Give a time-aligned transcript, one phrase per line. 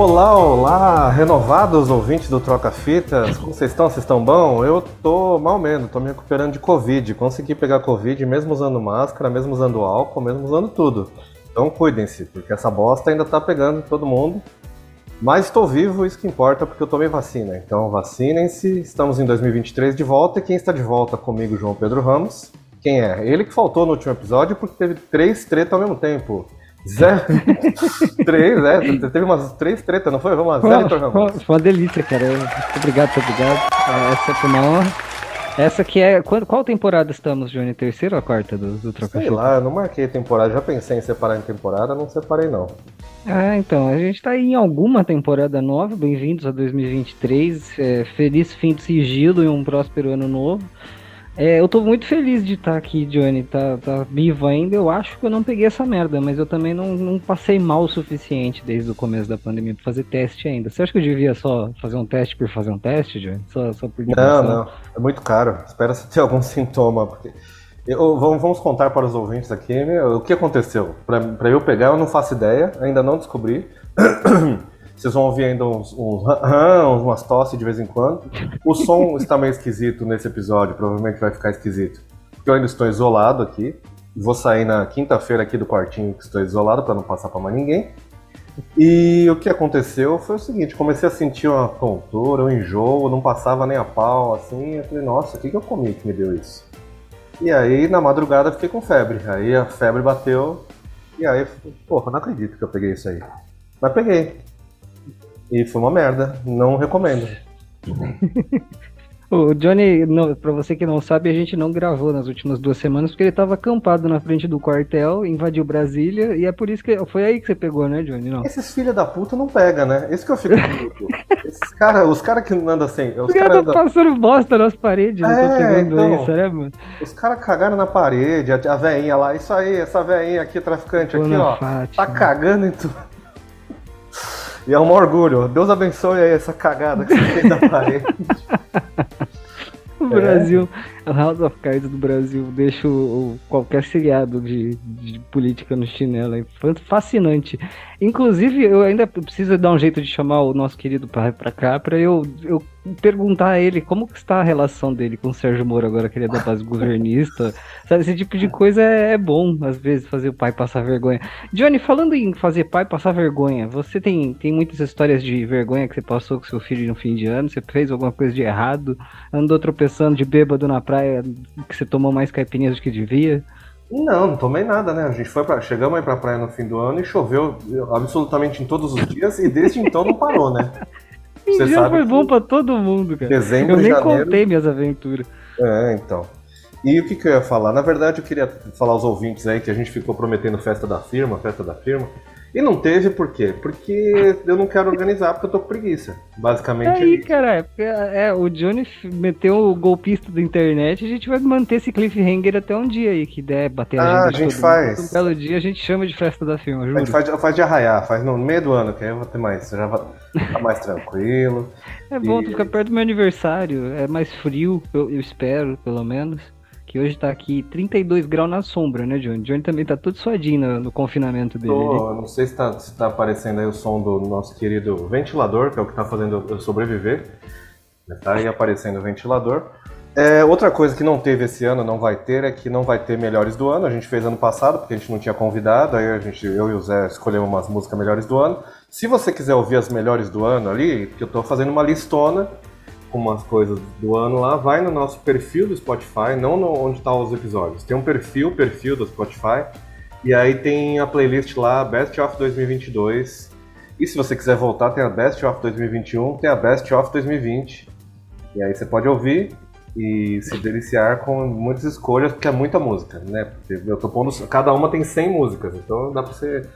[0.00, 3.90] Olá, olá, renovados ouvintes do Troca Fitas, como vocês estão?
[3.90, 4.64] Vocês estão bom?
[4.64, 7.14] Eu tô mal menos, tô me recuperando de Covid.
[7.14, 11.10] Consegui pegar Covid mesmo usando máscara, mesmo usando álcool, mesmo usando tudo.
[11.50, 14.40] Então cuidem-se, porque essa bosta ainda tá pegando todo mundo.
[15.20, 17.56] Mas estou vivo, isso que importa, porque eu tomei vacina.
[17.56, 22.00] Então vacinem-se, estamos em 2023 de volta e quem está de volta comigo, João Pedro
[22.00, 22.52] Ramos.
[22.80, 23.26] Quem é?
[23.26, 26.46] Ele que faltou no último episódio porque teve três tretas ao mesmo tempo.
[26.86, 27.24] Zé.
[28.24, 28.80] três, é.
[29.08, 30.34] Teve umas três tretas, não foi?
[30.36, 31.42] Vamos lá, Zé Litor Ramos.
[31.42, 32.26] Foi uma delícia, cara.
[32.26, 33.58] Muito obrigado, muito obrigado.
[34.12, 35.08] Essa foi uma honra.
[35.58, 36.22] Essa que é.
[36.22, 37.74] Qual, qual temporada estamos, Johnny?
[37.74, 40.52] Terceira ou a quarta do, do Troca Sei lá, eu não marquei temporada.
[40.52, 42.68] Já pensei em separar em temporada, não separei não.
[43.26, 43.88] Ah, então.
[43.88, 45.96] A gente tá aí em alguma temporada nova.
[45.96, 47.78] Bem-vindos a 2023.
[47.78, 50.64] É, feliz fim de sigilo e um próspero ano novo.
[51.38, 54.74] É, eu tô muito feliz de estar tá aqui, Johnny, tá, tá vivo ainda.
[54.74, 57.84] Eu acho que eu não peguei essa merda, mas eu também não, não passei mal
[57.84, 60.68] o suficiente desde o começo da pandemia pra fazer teste ainda.
[60.68, 63.40] Você acha que eu devia só fazer um teste por fazer um teste, Johnny?
[63.46, 64.68] Só, só por Não, não.
[64.96, 65.58] É muito caro.
[65.64, 67.32] Espera se ter algum sintoma, porque.
[67.86, 70.96] Eu, vamos, vamos contar para os ouvintes aqui né, o que aconteceu.
[71.06, 73.66] Para eu pegar, eu não faço ideia, ainda não descobri.
[74.98, 78.22] Vocês vão ouvir ainda uns, uns, uns umas tosse de vez em quando.
[78.64, 82.00] O som está meio esquisito nesse episódio, provavelmente vai ficar esquisito.
[82.32, 83.76] Porque eu ainda estou isolado aqui.
[84.16, 87.54] Vou sair na quinta-feira aqui do quartinho que estou isolado para não passar para mais
[87.54, 87.92] ninguém.
[88.76, 93.20] E o que aconteceu foi o seguinte: comecei a sentir uma tontura, um enjoo, não
[93.20, 94.74] passava nem a pau, assim.
[94.74, 96.68] Eu falei, nossa, o que, que eu comi que me deu isso?
[97.40, 99.20] E aí, na madrugada, fiquei com febre.
[99.28, 100.66] Aí a febre bateu.
[101.16, 101.46] E aí,
[101.86, 103.20] porra, não acredito que eu peguei isso aí.
[103.80, 104.47] Mas peguei.
[105.50, 106.40] E foi uma merda.
[106.44, 107.28] Não recomendo.
[109.30, 112.78] O Johnny, não, pra você que não sabe, a gente não gravou nas últimas duas
[112.78, 116.82] semanas porque ele tava acampado na frente do quartel, invadiu Brasília e é por isso
[116.82, 118.30] que foi aí que você pegou, né, Johnny?
[118.30, 118.42] Não.
[118.42, 120.08] Esses filha da puta não pega, né?
[120.10, 120.54] Esse que eu fico
[121.44, 123.10] Esses cara, os caras que andam assim.
[123.10, 126.32] Os, os caras cara tá passando bosta nas paredes, é, não tô pegando então, isso,
[126.32, 126.72] né, mano?
[127.02, 131.18] Os caras cagaram na parede, a, a veinha lá, isso aí, essa veinha aqui, traficante
[131.18, 132.06] aqui, ó, Fátima.
[132.06, 132.94] tá cagando em tudo.
[134.68, 135.48] E é um orgulho.
[135.48, 138.04] Deus abençoe aí essa cagada que você fez na parede.
[139.98, 140.97] o Brasil, é.
[141.12, 146.36] House of Cards do Brasil deixa o, qualquer seriado de, de, política no chinelo.
[146.36, 146.44] É
[146.86, 147.58] fascinante.
[148.00, 151.80] Inclusive, eu ainda preciso dar um jeito de chamar o nosso querido pai pra cá,
[151.80, 152.62] pra eu, eu
[153.00, 156.18] perguntar a ele como que está a relação dele com o Sérgio Moro agora que
[156.18, 157.54] ele é da base governista.
[157.86, 161.20] Sabe, esse tipo de coisa é, é, bom, às vezes, fazer o pai passar vergonha.
[161.52, 165.94] Johnny, falando em fazer pai passar vergonha, você tem, tem muitas histórias de vergonha que
[165.94, 167.48] você passou com seu filho no fim de ano?
[167.48, 168.96] Você fez alguma coisa de errado?
[169.32, 170.97] Andou tropeçando de bêbado na praia
[171.68, 173.42] que você tomou mais caipirinhas do que devia?
[173.90, 175.04] Não, não tomei nada, né?
[175.04, 177.56] A gente foi para chegamos aí pra praia no fim do ano e choveu
[177.90, 180.70] absolutamente em todos os dias e desde então não parou, né?
[181.46, 183.30] Você sabe foi bom pra todo mundo, cara.
[183.30, 184.24] Dezembro, eu nem janeiro...
[184.24, 185.26] contei minhas aventuras.
[185.58, 186.26] É, então.
[186.84, 187.72] E o que, que eu ia falar?
[187.72, 190.98] Na verdade, eu queria falar aos ouvintes aí que a gente ficou prometendo festa da
[190.98, 192.06] firma, festa da firma.
[192.54, 193.54] E não teve por quê?
[193.60, 196.16] Porque eu não quero organizar porque eu tô com preguiça.
[196.38, 197.02] Basicamente.
[197.02, 201.38] É aí, cara, é, é, o Johnny meteu o golpista da internet, a gente vai
[201.38, 205.10] manter esse cliffhanger até um dia aí, que der bater a ah, a gente faz.
[205.10, 206.96] Um belo dia a gente chama de festa da firma, juro.
[206.96, 209.26] A gente faz, faz de arraiar, faz no meio do ano, que aí eu vou
[209.26, 209.68] ter mais.
[209.68, 210.00] Já vai
[210.32, 211.70] ficar mais tranquilo.
[212.10, 212.44] É bom, e...
[212.44, 216.40] tu fica perto do meu aniversário, é mais frio, eu, eu espero, pelo menos
[216.98, 219.42] que hoje tá aqui 32 graus na sombra, né, Johnny?
[219.42, 221.72] Johnny também tá todo suadinho no, no confinamento dele.
[221.72, 225.70] Tô, não sei se tá, se tá aparecendo aí o som do nosso querido ventilador,
[225.70, 227.26] que é o que tá fazendo eu sobreviver.
[228.22, 229.70] Tá aí aparecendo o ventilador.
[230.16, 232.98] É, outra coisa que não teve esse ano, não vai ter, é que não vai
[232.98, 233.86] ter melhores do ano.
[233.86, 236.68] A gente fez ano passado, porque a gente não tinha convidado, aí a gente, eu
[236.68, 238.64] e o Zé escolhemos umas músicas melhores do ano.
[238.90, 242.48] Se você quiser ouvir as melhores do ano ali, que eu tô fazendo uma listona
[243.16, 247.14] umas coisas do ano lá, vai no nosso perfil do Spotify, não no, onde estão
[247.14, 247.82] tá os episódios.
[247.82, 249.64] Tem um perfil, perfil do Spotify,
[250.22, 253.50] e aí tem a playlist lá, Best of 2022.
[253.98, 257.88] E se você quiser voltar, tem a Best of 2021, tem a Best of 2020.
[258.54, 259.56] E aí você pode ouvir
[259.96, 263.50] e se deliciar com muitas escolhas, porque é muita música, né?
[263.68, 266.68] Eu tô pondo, cada uma tem 100 músicas, então dá pra você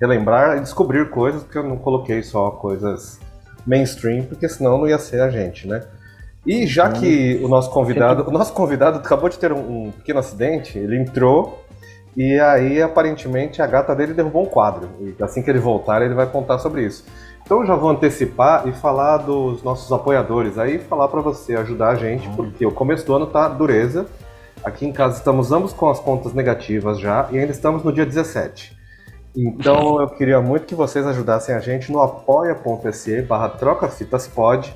[0.00, 3.20] relembrar e descobrir coisas, porque eu não coloquei só coisas
[3.66, 5.82] mainstream, porque senão não ia ser a gente, né?
[6.46, 6.92] E já uhum.
[6.94, 10.96] que o nosso convidado, o nosso convidado acabou de ter um, um, pequeno acidente, ele
[10.96, 11.64] entrou
[12.16, 14.88] e aí aparentemente a gata dele derrubou um quadro.
[15.00, 17.04] E assim que ele voltar, ele vai contar sobre isso.
[17.44, 21.90] Então eu já vou antecipar e falar dos nossos apoiadores aí, falar para você ajudar
[21.90, 22.36] a gente, uhum.
[22.36, 24.06] porque o começo do ano tá dureza.
[24.64, 28.06] Aqui em casa estamos ambos com as contas negativas já e ainda estamos no dia
[28.06, 28.79] 17.
[29.36, 34.74] Então eu queria muito que vocês ajudassem a gente no apoia.se barra trocafitaspod.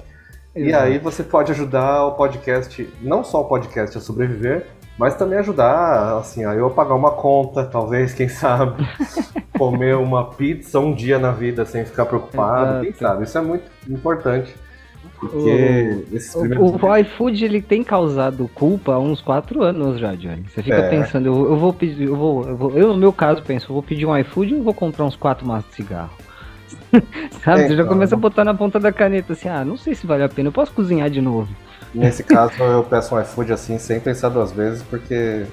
[0.54, 4.66] E aí você pode ajudar o podcast, não só o podcast a sobreviver,
[4.96, 8.86] mas também ajudar, assim, a eu pagar uma conta, talvez, quem sabe,
[9.58, 12.82] comer uma pizza um dia na vida sem ficar preocupado, Exato.
[12.84, 14.54] quem sabe, isso é muito importante.
[15.18, 16.82] Porque o, primeiros...
[16.82, 20.44] o, iFood ele tem causado culpa há uns 4 anos já, Johnny.
[20.48, 20.90] Você fica é.
[20.90, 23.74] pensando, eu, eu, vou pedir, eu vou, eu vou, eu no meu caso penso, eu
[23.74, 26.10] vou pedir um iFood ou vou comprar uns 4 maços de cigarro?
[27.42, 27.62] Sabe?
[27.62, 27.88] É, você já então.
[27.88, 30.48] começa a botar na ponta da caneta assim, ah, não sei se vale a pena,
[30.48, 31.48] eu posso cozinhar de novo.
[31.94, 35.46] Nesse caso eu peço um iFood assim sem pensar duas vezes, porque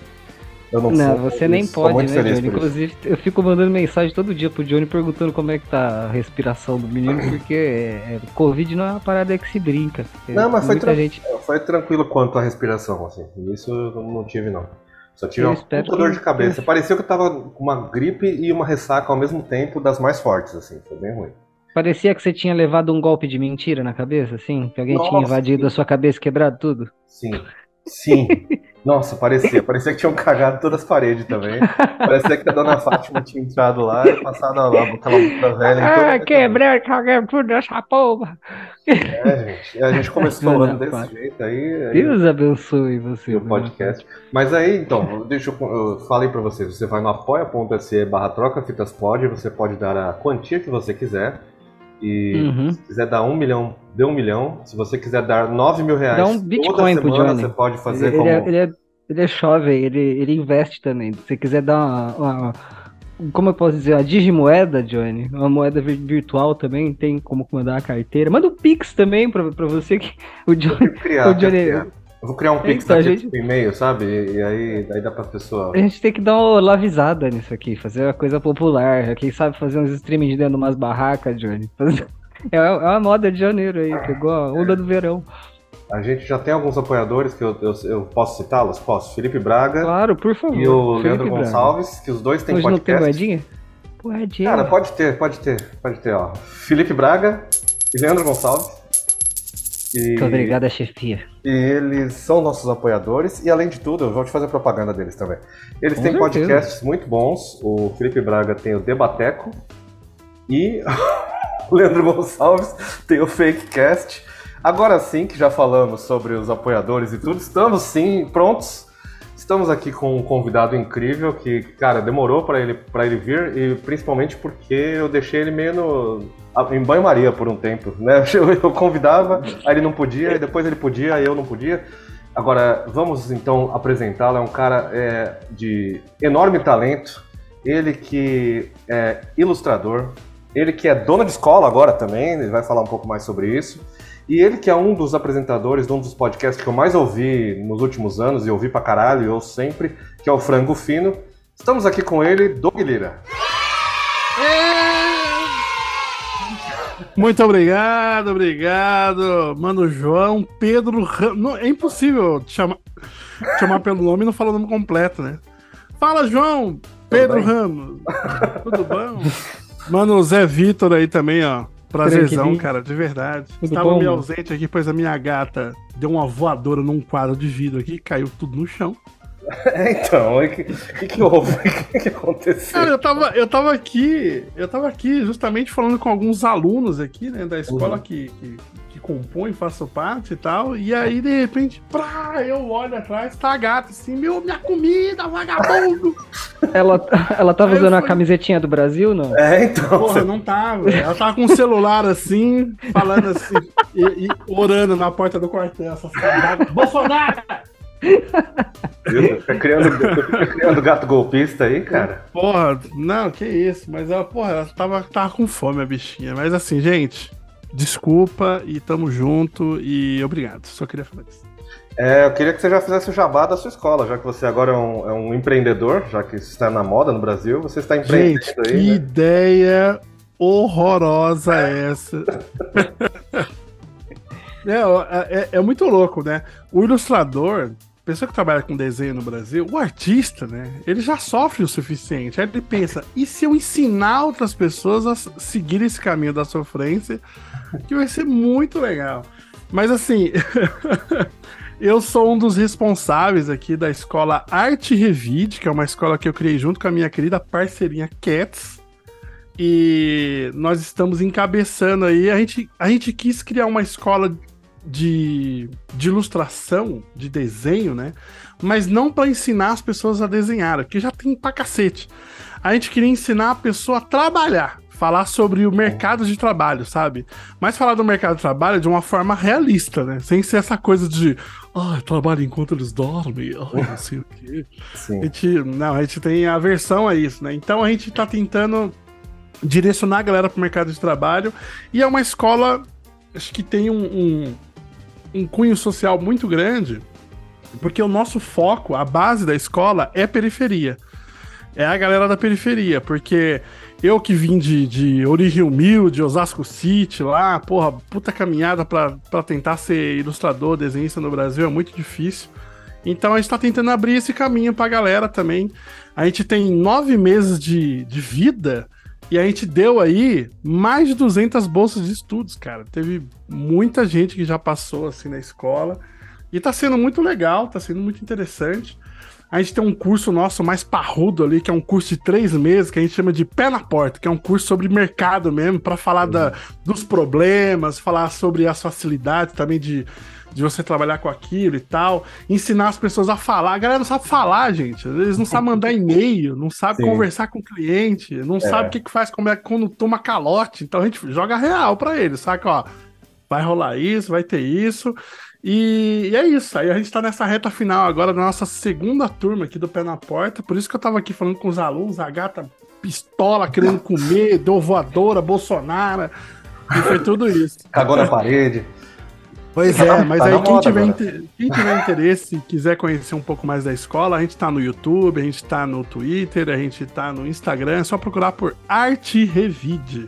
[0.71, 2.47] eu não, não você nem pode, né, Johnny?
[2.47, 6.12] Inclusive, eu fico mandando mensagem todo dia pro Johnny perguntando como é que tá a
[6.12, 10.06] respiração do menino, porque é, Covid não é uma parada que se brinca.
[10.29, 11.21] Não, mas foi, tra gente...
[11.45, 13.25] foi tranquilo quanto a respiração, assim.
[13.53, 14.65] Isso eu não tive, não.
[15.13, 15.83] Só tive eu uma que...
[15.83, 16.62] dor de cabeça.
[16.62, 20.19] Parecia que eu tava com uma gripe e uma ressaca ao mesmo tempo, das mais
[20.21, 20.81] fortes, assim.
[20.88, 21.31] Foi bem ruim.
[21.73, 24.69] Parecia que você tinha levado um golpe de mentira na cabeça, assim?
[24.73, 25.68] Que alguém Nossa, tinha invadido sim.
[25.68, 26.91] a sua cabeça e quebrado tudo?
[27.07, 27.31] Sim.
[27.86, 28.28] Sim.
[28.83, 29.62] Nossa, parecia.
[29.62, 31.60] Parecia que tinham cagado todas as paredes também.
[32.00, 35.86] Parecia que a dona Fátima tinha entrado lá e passado lá aquela puta velha.
[35.86, 38.38] Ah, quebrei, caguei tudo essa porra.
[38.88, 39.83] É, gente.
[39.83, 41.07] A gente começou falando desse pai.
[41.10, 41.94] jeito aí, aí.
[41.94, 43.36] Deus abençoe você.
[43.36, 44.06] O podcast.
[44.31, 46.75] Mas aí, então, deixa eu, eu falei pra vocês.
[46.75, 50.94] Você vai no apoia.se barra troca fitas pode, você pode dar a quantia que você
[50.94, 51.39] quiser.
[52.01, 52.71] E uhum.
[52.71, 54.62] se quiser dar um milhão, dê um milhão.
[54.65, 58.18] Se você quiser dar nove mil reais um Bitcoin toda semana, você pode fazer ele,
[58.18, 58.30] como...
[58.30, 58.69] Ele é, ele, é,
[59.09, 61.13] ele é jovem, ele, ele investe também.
[61.13, 62.53] Se você quiser dar uma, uma,
[63.31, 63.94] Como eu posso dizer?
[63.94, 65.30] A digimoeda, Johnny.
[65.31, 68.31] Uma moeda virtual também, tem como mandar a carteira.
[68.31, 70.12] Manda o um Pix também pra, pra você que
[70.47, 70.89] o Johnny...
[70.94, 71.69] Criar, o Johnny
[72.21, 73.27] eu vou criar um pix então, gente...
[73.27, 74.06] por e-mail, sabe?
[74.06, 75.71] E aí, aí dá pra pessoa.
[75.73, 79.15] A gente tem que dar uma lavisada nisso aqui, fazer uma coisa popular.
[79.15, 81.69] Quem sabe fazer uns streaming dentro de umas barracas, Johnny.
[82.51, 85.23] É, é uma moda de janeiro aí, pegou a onda do verão.
[85.91, 88.79] A gente já tem alguns apoiadores que eu, eu, eu posso citá-los?
[88.79, 89.13] Posso?
[89.13, 89.83] Felipe Braga.
[89.83, 90.57] Claro, por favor.
[90.57, 91.45] E o Felipe Leandro Braga.
[91.45, 92.91] Gonçalves, que os dois têm Hoje podcast.
[92.91, 93.45] não tem moedinha?
[94.03, 94.50] Moedinha.
[94.50, 96.33] Cara, pode ter, pode ter, pode ter, ó.
[96.33, 97.45] Felipe Braga
[97.94, 98.81] e Leandro Gonçalves.
[99.96, 101.20] Muito obrigado, chefia.
[101.44, 103.44] E eles são nossos apoiadores.
[103.44, 105.38] E além de tudo, eu vou te fazer propaganda deles também.
[105.82, 106.40] Eles Com têm certeza.
[106.40, 107.60] podcasts muito bons.
[107.64, 109.52] O Felipe Braga tem o Debateco.
[110.50, 110.82] E
[111.70, 112.76] o Leandro Gonçalves
[113.08, 114.24] tem o Fakecast.
[114.64, 118.88] Agora sim, que já falamos sobre os apoiadores e tudo, estamos sim prontos.
[119.36, 123.76] Estamos aqui com um convidado incrível que, cara, demorou para ele, pra ele vir e
[123.76, 126.30] principalmente porque eu deixei ele meio no,
[126.71, 128.24] em banho-maria por um tempo, né?
[128.33, 131.83] Eu, eu convidava, aí ele não podia, e depois ele podia, aí eu não podia.
[132.36, 134.38] Agora, vamos então apresentá-lo.
[134.38, 137.24] É um cara é, de enorme talento.
[137.63, 140.09] Ele que é ilustrador,
[140.56, 143.56] ele que é dono de escola agora também, ele vai falar um pouco mais sobre
[143.56, 143.80] isso.
[144.27, 147.56] E ele que é um dos apresentadores de um dos podcasts que eu mais ouvi
[147.63, 151.16] nos últimos anos, e ouvi pra caralho, eu sempre, que é o Frango Fino.
[151.56, 153.21] Estamos aqui com ele, Doug Lira.
[157.21, 159.56] Muito obrigado, obrigado.
[159.56, 161.59] Mano, João Pedro Ramos.
[161.59, 162.78] É impossível chamar,
[163.59, 165.37] chamar pelo nome e não falar o nome completo, né?
[165.99, 168.01] Fala, João Pedro Ramos.
[168.63, 169.21] Tudo bom?
[169.87, 171.66] Mano, Zé Vitor aí também, ó.
[171.90, 173.54] Prazerzão, cara, de verdade.
[173.54, 177.35] Tudo Estava bom, meio ausente aqui, pois a minha gata deu uma voadora num quadro
[177.35, 178.97] de vidro aqui caiu tudo no chão.
[179.66, 181.52] É, então, o que, que, que houve?
[181.62, 182.80] O que, que aconteceu?
[182.80, 187.30] Cara, eu tava, eu tava aqui, eu tava aqui justamente falando com alguns alunos aqui,
[187.30, 188.02] né, da escola uhum.
[188.02, 188.57] que, que,
[188.90, 193.52] que compõe, faço parte e tal, e aí, de repente, pra, eu olho atrás, tá
[193.52, 196.16] a gata assim, meu, minha comida, vagabundo!
[196.74, 197.04] Ela,
[197.40, 199.36] ela tava usando a camisetinha do Brasil, não?
[199.36, 199.98] É, então.
[199.98, 200.92] Porra, não tava.
[200.92, 203.56] Ela tava com o celular assim, falando assim,
[203.95, 206.12] e, e orando na porta do quartel, essas
[206.71, 207.42] Bolsonaro!
[208.02, 212.26] Fica criando, fica criando gato golpista aí, cara.
[212.34, 213.90] Porra, não, que isso.
[213.90, 216.34] Mas ela, porra, ela tava, tava com fome, a bichinha.
[216.36, 217.31] Mas assim, gente,
[217.74, 220.66] desculpa e tamo junto e obrigado.
[220.66, 221.52] Só queria falar isso.
[221.98, 224.46] É, eu queria que você já fizesse o jabá da sua escola, já que você
[224.46, 227.98] agora é um, é um empreendedor, já que está na moda no Brasil, você está
[227.98, 228.66] empreendendo gente, aí.
[228.66, 228.96] Que né?
[228.96, 230.00] ideia
[230.40, 232.24] horrorosa é essa.
[234.66, 236.44] é, é, é muito louco, né?
[236.72, 237.72] O ilustrador,
[238.04, 240.72] pessoa que trabalha com desenho no Brasil, o artista, né?
[240.88, 242.42] Ele já sofre o suficiente.
[242.42, 247.20] Aí ele pensa, e se eu ensinar outras pessoas a seguir esse caminho da sofrência,
[247.88, 249.24] que vai ser muito legal.
[249.72, 250.31] Mas assim,
[251.80, 256.28] eu sou um dos responsáveis aqui da escola Arte Revide, que é uma escola que
[256.28, 258.81] eu criei junto com a minha querida parceirinha Cats.
[259.58, 262.31] E nós estamos encabeçando aí.
[262.31, 264.36] A gente, a gente quis criar uma escola
[264.85, 268.14] de, de ilustração, de desenho, né?
[268.61, 272.07] Mas não para ensinar as pessoas a desenhar, porque já tem pra cacete.
[272.64, 277.26] A gente queria ensinar a pessoa a trabalhar, falar sobre o mercado de trabalho, sabe?
[277.59, 280.19] Mas falar do mercado de trabalho de uma forma realista, né?
[280.19, 281.35] Sem ser essa coisa de,
[281.73, 284.66] ah, trabalho enquanto eles dormem, ai, não sei o quê.
[284.94, 285.19] Sim.
[285.19, 287.54] A gente, não, a gente tem aversão a isso, né?
[287.54, 288.94] Então a gente tá tentando
[289.64, 291.54] direcionar a galera pro mercado de trabalho
[291.94, 292.83] e é uma escola,
[293.33, 294.56] acho que tem um, um,
[295.33, 297.02] um cunho social muito grande,
[297.80, 300.97] porque o nosso foco, a base da escola é periferia.
[301.76, 303.61] É a galera da periferia, porque
[304.04, 309.78] eu que vim de, de origem humilde, Osasco City, lá, porra, puta caminhada pra tentar
[309.78, 312.50] ser ilustrador, desenhista no Brasil é muito difícil.
[313.06, 315.71] Então a gente tá tentando abrir esse caminho pra galera também.
[316.16, 318.88] A gente tem nove meses de, de vida
[319.31, 322.83] e a gente deu aí mais de 200 bolsas de estudos, cara.
[322.92, 326.02] Teve muita gente que já passou assim na escola.
[326.52, 329.00] E tá sendo muito legal, tá sendo muito interessante.
[329.50, 332.52] A gente tem um curso nosso mais parrudo ali, que é um curso de três
[332.52, 335.50] meses, que a gente chama de Pé na Porta, que é um curso sobre mercado
[335.50, 336.52] mesmo, para falar da,
[336.83, 340.06] dos problemas, falar sobre as facilidades também de,
[340.54, 343.74] de você trabalhar com aquilo e tal, ensinar as pessoas a falar.
[343.74, 345.08] A galera não sabe falar, gente.
[345.08, 347.12] Eles não sabem mandar e-mail, não sabem Sim.
[347.12, 350.84] conversar com o cliente, não sabe o que, que faz como é, quando toma calote.
[350.84, 352.70] Então a gente joga real para eles, saca?
[352.70, 352.84] Ó,
[353.50, 355.16] vai rolar isso, vai ter isso.
[355.64, 356.78] E, e é isso.
[356.78, 360.04] Aí a gente tá nessa reta final agora da nossa segunda turma aqui do Pé
[360.04, 360.64] na Porta.
[360.64, 362.70] Por isso que eu tava aqui falando com os alunos, a gata
[363.02, 366.30] pistola querendo comer, deu voadora, Bolsonaro.
[366.96, 367.80] E foi tudo isso.
[367.92, 368.84] Cagou na parede.
[369.73, 371.13] Pois Tá é, mas tá aí quem tiver,
[371.57, 374.81] quem tiver interesse e quiser conhecer um pouco mais da escola, a gente tá no
[374.81, 378.75] YouTube, a gente tá no Twitter, a gente tá no Instagram, é só procurar por
[378.87, 380.28] Arte Revide.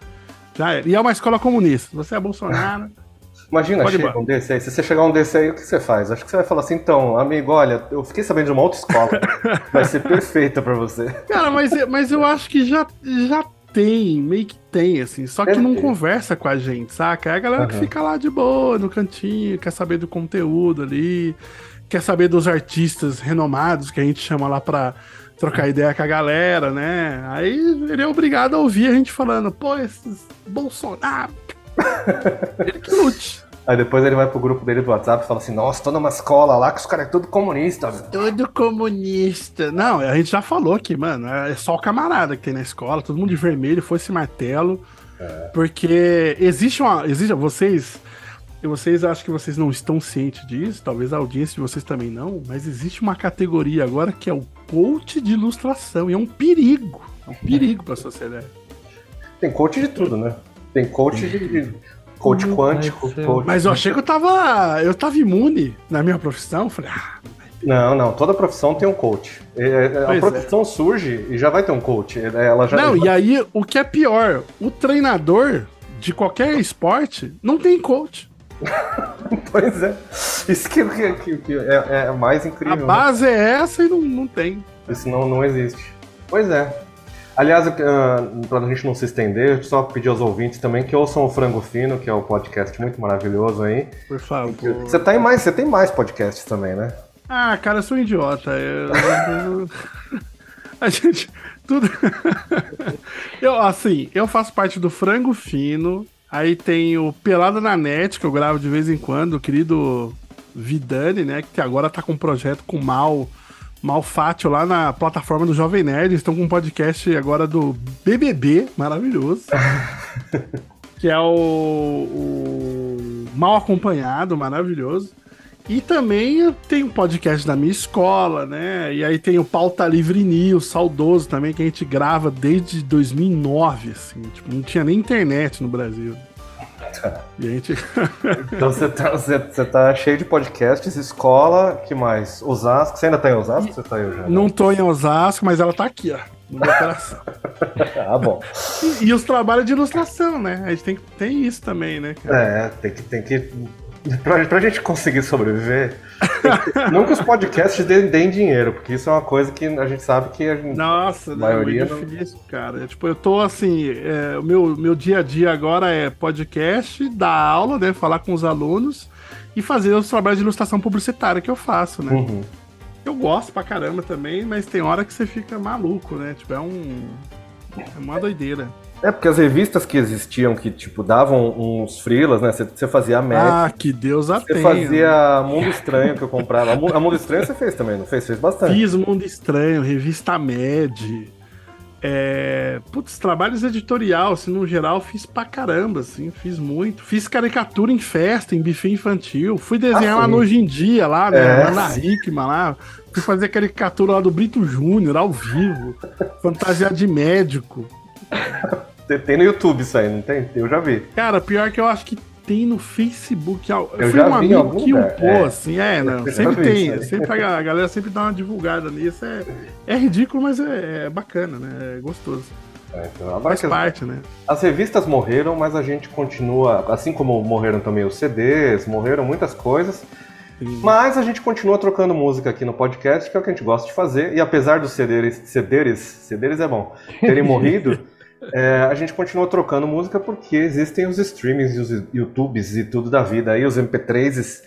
[0.56, 0.84] Já é.
[0.86, 1.90] E é uma escola comunista.
[1.94, 2.90] Você é Bolsonaro.
[3.52, 4.62] Imagina, Pode chega um desse aí.
[4.62, 6.10] Se você chegar um desse aí, o que você faz?
[6.10, 8.80] Acho que você vai falar assim, então, amigo, olha, eu fiquei sabendo de uma outra
[8.80, 9.10] escola.
[9.72, 11.06] vai ser perfeita pra você.
[11.30, 13.44] Cara, mas, mas eu acho que já, já
[13.74, 15.26] tem, meio que tem, assim.
[15.26, 17.32] Só que não conversa com a gente, saca?
[17.32, 17.82] É a galera que Aham.
[17.82, 21.36] fica lá de boa, no cantinho, quer saber do conteúdo ali,
[21.90, 24.94] quer saber dos artistas renomados que a gente chama lá pra
[25.38, 27.24] trocar ideia com a galera, né?
[27.30, 27.58] Aí
[27.90, 31.34] ele é obrigado a ouvir a gente falando, pô, esses Bolsonaro.
[32.60, 33.44] ele que lute.
[33.66, 36.10] Aí depois ele vai pro grupo dele do WhatsApp e fala assim, nossa, tô numa
[36.10, 37.90] escola lá que os caras é tudo comunista.
[37.90, 39.72] velho." Todo comunista.
[39.72, 43.02] Não, a gente já falou que, mano, é só o camarada que tem na escola,
[43.02, 44.82] todo mundo de vermelho, foi esse martelo.
[45.54, 47.06] Porque existe uma.
[47.08, 47.98] Existe, vocês.
[48.62, 52.10] e Vocês acham que vocês não estão cientes disso, talvez a audiência de vocês também
[52.10, 56.26] não, mas existe uma categoria agora que é o coach de ilustração, e é um
[56.26, 57.02] perigo.
[57.28, 58.48] É um perigo pra sociedade.
[59.40, 60.36] Tem coach de tudo, né?
[60.74, 61.74] Tem coach de.
[62.24, 63.46] Coach quântico, coach.
[63.46, 64.82] Mas eu achei que eu tava.
[64.82, 66.70] Eu tava imune na minha profissão.
[66.70, 67.20] Falei, ah,
[67.62, 69.42] Não, não, toda profissão tem um coach.
[69.56, 70.20] É, é, A é.
[70.20, 72.20] profissão surge e já vai ter um coach.
[72.20, 75.64] É, Ela já Não, e aí o que é pior, o treinador
[76.00, 78.30] de qualquer esporte não tem coach.
[79.52, 79.96] Pois é.
[80.50, 82.76] Isso que, que- que- que é, é mais A incrível.
[82.78, 82.84] né?
[82.86, 84.64] base é essa e não, não tem.
[84.90, 85.94] Isso não, não existe.
[86.28, 86.76] Pois é.
[87.36, 87.68] Aliás,
[88.48, 91.62] para a gente não se estender, só pedir aos ouvintes também que ouçam o Frango
[91.62, 93.88] Fino, que é o podcast muito maravilhoso aí.
[94.08, 94.54] Por favor.
[94.82, 96.94] Você tá em mais, você tem mais podcasts também, né?
[97.28, 98.52] Ah, cara, eu sou um idiota.
[98.52, 99.68] Eu-
[100.80, 101.30] a gente.
[101.66, 101.90] Tudo.
[103.42, 106.06] eu, assim, eu faço parte do Frango Fino.
[106.30, 110.14] Aí tem o Pelada na Net, que eu gravo de vez em quando, o querido
[110.54, 111.44] Vidani, né?
[111.54, 113.28] Que agora tá com um projeto com o Mal.
[113.84, 116.06] Malfátio lá na plataforma do Jovem Nerd.
[116.06, 117.76] Eles estão com um podcast agora do
[118.06, 119.44] BBB, maravilhoso.
[120.98, 125.12] que é o, o Mal Acompanhado, maravilhoso.
[125.68, 128.96] E também tenho um podcast da minha escola, né?
[128.96, 133.92] E aí tem o Pauta Livre News, saudoso também, que a gente grava desde 2009,
[133.92, 134.22] assim.
[134.34, 136.16] Tipo, não tinha nem internet no Brasil.
[137.40, 137.74] E a gente...
[138.52, 142.42] Então você tá, você, você tá cheio de podcasts, escola, que mais?
[142.42, 142.98] Osasco.
[142.98, 143.74] Você ainda tá em Osasco?
[143.74, 144.28] Você tá aí já?
[144.28, 146.20] não tô em Osasco, mas ela tá aqui, ó.
[146.50, 147.20] No meu coração.
[148.08, 148.42] Ah, bom.
[149.02, 150.64] E, e os trabalhos de ilustração, né?
[150.66, 152.14] A gente tem, tem isso também, né?
[152.22, 152.38] cara?
[152.38, 153.02] É, tem que.
[153.04, 153.52] Tem que
[154.24, 155.96] pra, pra gente conseguir sobreviver,
[156.92, 160.04] não que os podcasts deem, deem dinheiro, porque isso é uma coisa que a gente
[160.04, 160.78] sabe que a gente.
[160.78, 162.84] Nossa, A não, maioria é muito difícil, cara.
[162.84, 167.08] É, Tipo, eu tô assim, é, o meu, meu dia a dia agora é podcast,
[167.10, 167.94] dar aula, né?
[167.94, 169.10] Falar com os alunos
[169.56, 172.14] e fazer os trabalhos de ilustração publicitária que eu faço, né?
[172.14, 172.42] Uhum.
[173.06, 176.36] Eu gosto pra caramba também, mas tem hora que você fica maluco, né?
[176.38, 177.10] Tipo, é um.
[177.78, 178.70] É uma doideira.
[179.04, 182.52] É, porque as revistas que existiam, que, tipo, davam uns frilas, né?
[182.54, 186.72] Você fazia a Ah, que Deus a Você fazia Mundo Estranho que eu comprava.
[186.72, 188.26] A Mu- a Mundo Estranho você fez também, não fez?
[188.26, 188.74] Fez bastante.
[188.74, 191.30] Fiz Mundo Estranho, Revista Med.
[192.02, 192.80] É...
[192.92, 197.04] Putz, trabalhos editorial, assim, no geral, fiz pra caramba, assim, fiz muito.
[197.04, 199.58] Fiz caricatura em festa, em buffet infantil.
[199.58, 201.62] Fui desenhar Ah, lá no Hoje em Dia, lá, né?
[201.62, 201.98] É, lá na.
[201.98, 202.76] Hickman, lá.
[203.12, 205.94] Fui fazer caricatura lá do Brito Júnior, ao vivo.
[206.42, 207.86] Fantasiar de médico.
[209.08, 210.50] Tem- Tem no YouTube isso aí, não tem?
[210.56, 211.02] Eu já vi.
[211.16, 213.72] Cara, pior que eu acho que tem no Facebook.
[213.72, 215.44] Eu fui já um vi amigo que upou, é.
[215.46, 217.02] assim, é, não, sempre tem.
[217.02, 219.26] Sempre a, galera sempre dá uma divulgada nisso.
[219.26, 219.44] É,
[219.88, 221.98] é ridículo, mas é, é bacana, né?
[221.98, 222.44] É gostoso.
[222.94, 224.20] É, então, agora Faz que as, parte, né?
[224.48, 226.86] as revistas morreram, mas a gente continua.
[226.94, 230.04] Assim como morreram também os CDs, morreram muitas coisas.
[230.60, 230.80] Sim.
[230.84, 233.64] Mas a gente continua trocando música aqui no podcast, que é o que a gente
[233.64, 234.34] gosta de fazer.
[234.34, 238.00] E apesar dos cederes, cederes, cederes é bom, terem morrido,
[238.54, 243.10] é, a gente continua trocando música porque existem os streamings e os YouTubes e tudo
[243.10, 244.62] da vida aí, os MP3s.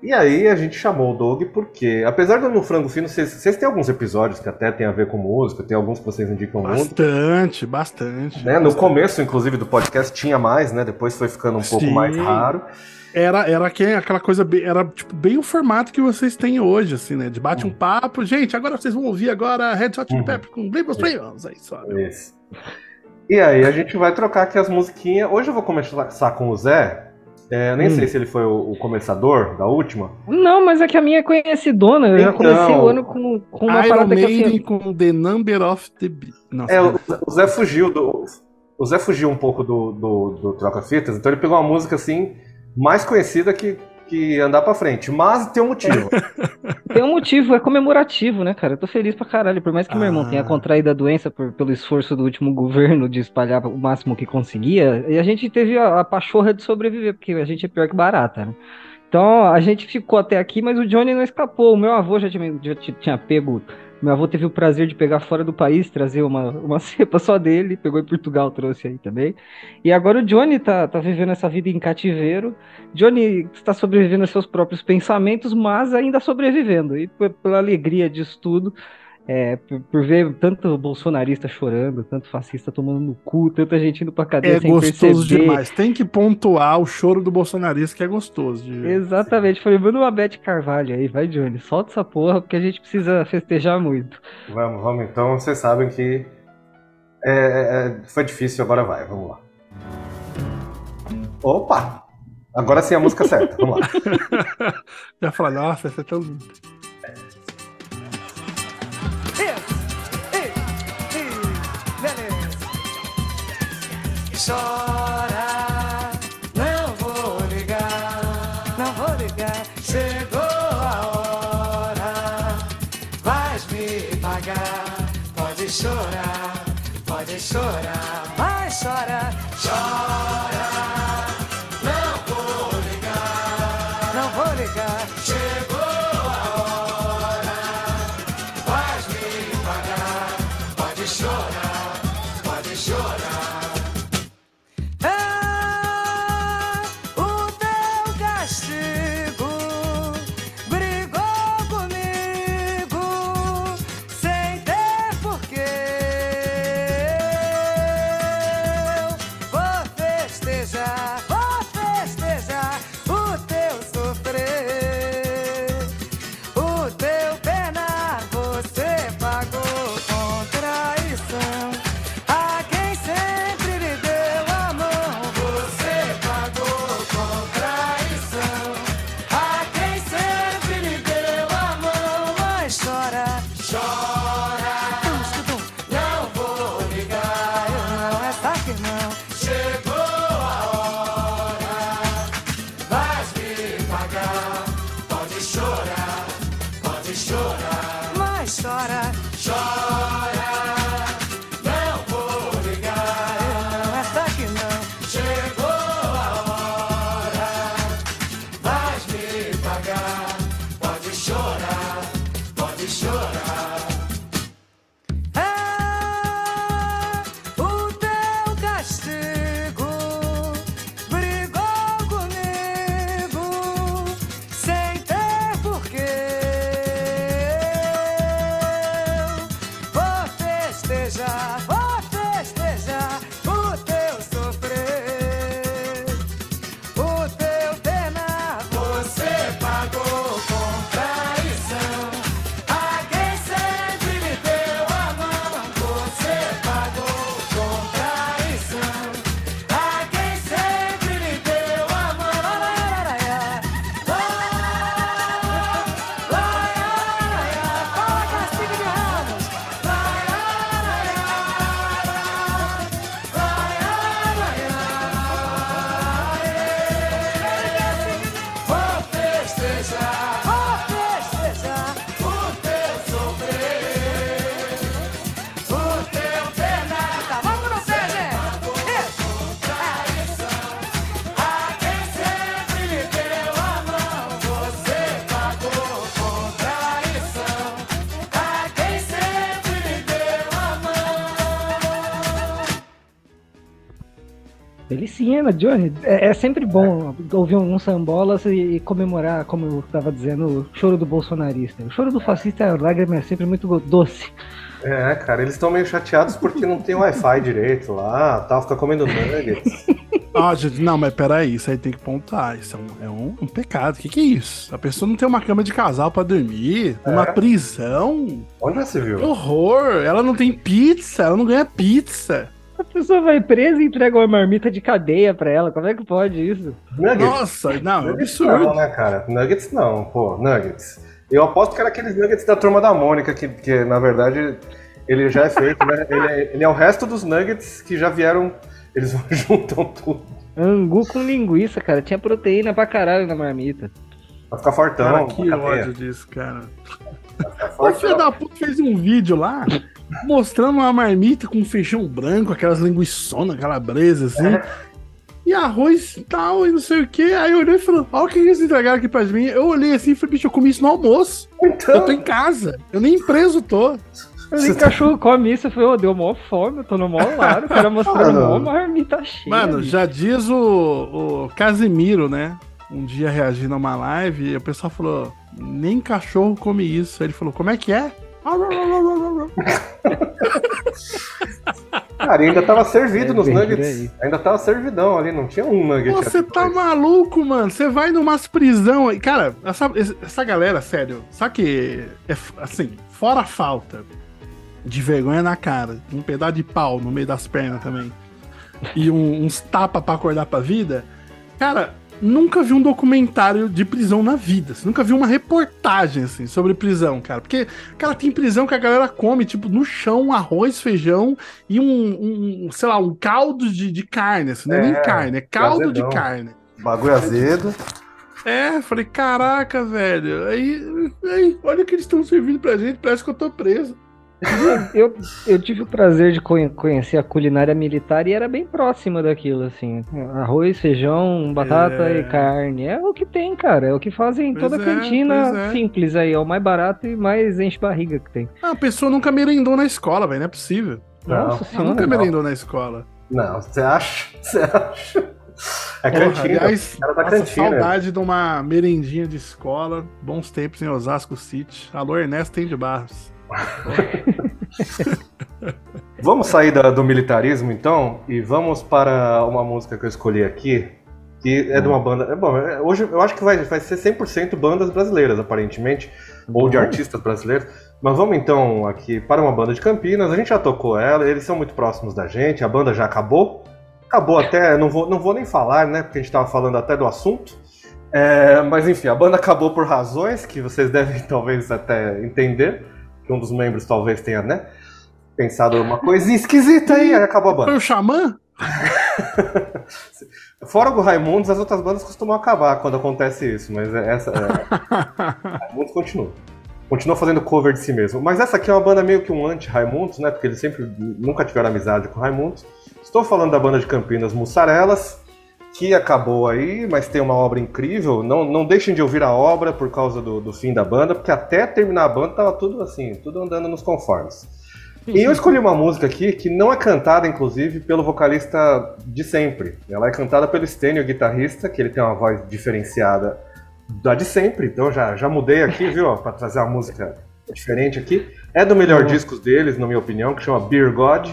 [0.00, 3.66] E aí a gente chamou o Doug porque, apesar do No Frango Fino, vocês, têm
[3.66, 6.78] alguns episódios que até tem a ver com música, tem alguns que vocês indicam muito.
[7.02, 8.44] Bastante, bastante.
[8.44, 8.58] Né?
[8.60, 8.78] No bastante.
[8.80, 10.84] começo, inclusive, do podcast tinha mais, né?
[10.84, 11.92] Depois foi ficando um pouco Sim.
[11.92, 12.62] mais raro.
[13.12, 16.94] Era, era que, aquela coisa, bem- era tipo, bem o formato que vocês têm hoje,
[16.94, 17.28] assim, né?
[17.28, 18.24] De bate um papo.
[18.24, 20.22] Gente, agora vocês vão ouvir agora Red Hot Uhum.
[20.24, 21.44] Pepper com Blimble Streams.
[21.48, 21.82] Aí só.
[21.90, 22.34] Isso.
[23.28, 25.30] E aí a gente vai trocar aqui as musiquinhas.
[25.30, 27.06] Hoje eu vou começar com o Zé.
[27.50, 27.90] É, nem Hum.
[27.90, 30.10] sei se ele foi o, o começador da última.
[30.26, 32.08] Não, mas é que a minha é conhecidona.
[32.08, 34.58] Eu já Então, comecei o ano com, com uma Iron parada que Maiden assim.
[34.58, 36.36] com The Number of the Beast.
[36.52, 36.94] Nossa, É, o,
[37.26, 38.24] o Zé fugiu do.
[38.78, 42.36] O Zé fugiu um pouco do, do, do Troca-Fitas, então ele pegou uma música assim,
[42.76, 43.76] mais conhecida que,
[44.08, 45.10] que andar pra frente.
[45.10, 46.08] Mas tem um motivo.
[46.92, 48.72] Tem um motivo, é comemorativo, né, cara?
[48.72, 49.60] Eu tô feliz pra caralho.
[49.60, 50.30] Por mais que meu irmão Ah.
[50.30, 54.24] tenha contraído a doença por- pelo esforço do último governo de espalhar o máximo que
[54.24, 57.86] conseguia, e a gente teve a, a pachorra de sobreviver, porque a gente é pior
[57.88, 58.54] que barata, né?
[59.08, 61.74] Então a gente ficou até aqui, mas o Johnny não escapou.
[61.74, 63.62] O meu avô já tinha, já ti- tinha pego.
[64.00, 67.36] Meu avô teve o prazer de pegar fora do país, trazer uma, uma cepa só
[67.36, 69.34] dele, pegou em Portugal, trouxe aí também.
[69.84, 72.56] E agora o Johnny tá, tá vivendo essa vida em cativeiro.
[72.94, 76.96] Johnny está sobrevivendo aos seus próprios pensamentos, mas ainda sobrevivendo.
[76.96, 78.72] E pela alegria disso tudo,
[79.30, 84.10] é, por, por ver tanto bolsonarista chorando, tanto fascista tomando no cu, tanta gente indo
[84.10, 85.42] pra cadeia É sem gostoso perceber.
[85.42, 85.68] demais.
[85.68, 88.64] Tem que pontuar o choro do bolsonarista, que é gostoso.
[88.64, 88.90] De ver.
[88.92, 92.80] Exatamente, falei, manda uma Beth Carvalho aí, vai Johnny, solta essa porra, porque a gente
[92.80, 94.18] precisa festejar muito.
[94.48, 95.38] vamos, vamos então.
[95.38, 96.24] Vocês sabem que
[97.22, 99.04] é, é, foi difícil, agora vai.
[99.04, 99.38] Vamos lá.
[101.42, 102.04] Opa!
[102.54, 103.56] Agora sim a música certa.
[103.58, 103.88] Vamos lá.
[105.20, 106.44] Já falei, nossa, essa é tão linda.
[114.48, 114.97] Chora,
[295.18, 295.92] Felicina, Johnny.
[296.04, 300.66] É, é sempre bom ouvir um sambolas e, e comemorar, como eu tava dizendo, o
[300.72, 301.82] choro do bolsonarista.
[301.82, 304.26] O choro do fascista, a lágrima é sempre muito doce.
[304.84, 309.06] É, cara, eles estão meio chateados porque não tem Wi-Fi direito lá, tal, fica comendo
[309.06, 309.86] nuggets.
[310.34, 312.56] Ah, gente, não, mas peraí, isso aí tem que pontuar.
[312.56, 313.96] Isso é um, é um, um pecado.
[313.96, 314.72] O que, que é isso?
[314.72, 317.32] A pessoa não tem uma cama de casal pra dormir, uma É.
[317.32, 318.44] prisão.
[318.60, 319.20] Onde já se Que viu?
[319.24, 319.96] horror!
[320.04, 322.50] Ela não tem pizza, ela não ganha pizza.
[322.98, 325.70] A pessoa vai presa e entrega uma marmita de cadeia pra ela.
[325.70, 326.74] Como é que pode isso?
[326.98, 327.24] Nuggets?
[327.24, 328.58] Nossa, não, é absurdo.
[328.58, 329.24] não, né, cara?
[329.28, 331.00] Nuggets não, pô, nuggets.
[331.30, 334.58] Eu aposto que era aqueles nuggets da turma da Mônica, que, que na verdade
[335.06, 336.06] ele já é feito, né?
[336.10, 338.52] Ele é, ele é o resto dos nuggets que já vieram.
[338.96, 340.22] Eles juntam tudo.
[340.56, 342.02] Angu com linguiça, cara.
[342.02, 343.92] Tinha proteína pra caralho na marmita.
[344.50, 345.12] Pra ficar fortão.
[345.12, 346.62] Cara, que ódio disso, cara.
[347.78, 349.64] O filho da puta fez um vídeo lá
[350.24, 354.48] mostrando uma marmita com feijão branco, aquelas linguiçonas calabresas, assim.
[354.48, 354.62] É.
[355.46, 357.22] E arroz e tal, e não sei o que.
[357.32, 359.46] Aí eu olhei e falei, olha o que eles entregaram aqui pra mim.
[359.46, 361.48] Eu olhei assim e falei, bicho, eu comi isso no almoço.
[361.62, 362.78] Eu Então, tô em casa.
[362.92, 363.92] Eu nem preso tô.
[364.50, 365.66] Eu nem cachorro come isso.
[365.66, 367.64] Eu falei, ô, deu mó fome, eu tô no mó lar.
[367.64, 368.60] O cara mostrando mó não.
[368.60, 369.48] marmita cheia.
[369.48, 372.58] Mano, já diz o, o Casimiro, né?
[372.90, 377.22] Um dia reagindo a uma live, e o pessoal falou: nem cachorro come isso.
[377.22, 378.10] Aí ele falou: como é que é?
[382.18, 383.86] cara, e ainda tava servido É nos nuggets.
[383.86, 384.10] aí.
[384.22, 386.12] Ainda tava servidão ali, não tinha um nugget.
[386.14, 386.74] Você tá depois.
[386.74, 387.70] maluco, mano?
[387.70, 389.18] Você vai numas prisão aí.
[389.20, 389.90] Cara, essa,
[390.22, 394.04] essa galera, sério, sabe que é assim, fora a falta
[394.84, 398.12] de vergonha na cara, um pedaço de pau no meio das pernas também,
[398.94, 401.04] e um- uns tapa pra acordar pra vida,
[401.58, 404.74] cara, nunca vi um documentário de prisão na vida.
[404.74, 407.40] Você nunca viu uma reportagem, assim, sobre prisão, cara.
[407.40, 411.36] Porque, cara, tem prisão que a galera come, tipo, no chão, arroz, feijão
[411.68, 414.94] e um, um, sei lá, um caldo de, de carne, assim, não é, É, nem
[415.02, 416.08] carne, é caldo azedão.
[416.08, 416.50] de carne.
[416.78, 417.74] Bagulho azedo.
[418.44, 420.46] É, falei, caraca, velho.
[420.46, 420.80] Aí,
[421.24, 423.96] aí olha o que eles estão servindo pra gente, parece que eu tô preso.
[424.94, 425.14] Eu,
[425.46, 429.64] eu tive o prazer de conhe- conhecer a culinária militar e era bem próxima daquilo,
[429.64, 430.04] assim.
[430.34, 432.20] Arroz, feijão, batata É.
[432.20, 432.86] e carne.
[432.86, 433.88] É o que tem, cara.
[433.88, 435.70] É o que fazem em toda é, cantina é.
[435.72, 436.32] simples aí.
[436.32, 438.48] É o mais barato e mais enche barriga que tem.
[438.62, 441.00] Ah, a pessoa nunca merendou na escola, velho, não é possível.
[441.26, 441.88] Não, Nossa senhora.
[441.88, 442.18] nunca não.
[442.18, 443.06] merendou na escola.
[443.30, 444.28] Não, você acha?
[444.40, 445.38] Você acha?
[446.04, 446.44] É Porra, cantina.
[446.44, 447.68] aliás, Era da nossa, cantina.
[447.70, 450.06] saudade de uma merendinha de escola.
[450.22, 451.90] Bons tempos em Osasco City.
[451.92, 453.32] Alô, Ernesto tem de Barros.
[456.22, 460.88] Vamos sair da- do militarismo então e vamos para uma música que eu escolhi aqui,
[461.40, 462.24] que é de uma banda.
[462.32, 466.10] É bom, é- hoje eu acho que vai, vai ser 100% bandas brasileiras, aparentemente,
[466.52, 467.66] ou de artistas brasileiros.
[468.02, 470.32] Mas vamos então aqui para uma banda de Campinas.
[470.32, 473.64] A gente já tocou ela, eles são muito próximos da gente, a banda já acabou.
[474.06, 476.02] Acabou até, não vou, não vou nem falar, né?
[476.02, 477.56] Porque a gente estava falando até do assunto.
[478.10, 482.84] É, mas enfim, a banda acabou por razões que vocês devem talvez até entender.
[483.28, 484.62] Que um dos membros talvez tenha, né?
[485.36, 487.76] Pensado uma coisinha esquisita aí, aí acabou a Foi banda.
[487.76, 488.36] o Xamã?
[490.66, 494.32] Fora o Raimundos, as outras bandas costumam acabar quando acontece isso, mas é- essa.
[494.32, 494.34] É,
[495.68, 496.32] Raimundos continua.
[496.88, 498.20] Continua fazendo cover de si mesmo.
[498.20, 500.30] Mas essa aqui é uma banda meio que um anti-Raimundos, né?
[500.30, 502.64] Porque eles sempre nunca tiveram amizade com Raimundos.
[503.02, 505.20] Estou falando da banda de Campinas Mussarelas,
[505.78, 508.20] que acabou aí, mas tem uma obra incrível.
[508.20, 511.30] Não, não deixem de ouvir a obra por causa do, do fim da banda, porque
[511.30, 514.48] até terminar a banda tava tudo assim, tudo andando nos conformes.
[515.06, 519.78] E eu escolhi uma música aqui que não é cantada, inclusive, pelo vocalista de sempre.
[519.88, 523.38] Ela é cantada pelo Stênio, guitarrista, que ele tem uma voz diferenciada
[524.02, 524.66] da de sempre.
[524.66, 527.16] Então já, já mudei aqui, viu, ó, pra trazer uma música
[527.54, 528.28] diferente aqui.
[528.52, 529.14] É do melhor Boa.
[529.14, 531.30] discos deles, na minha opinião, que chama Beer God.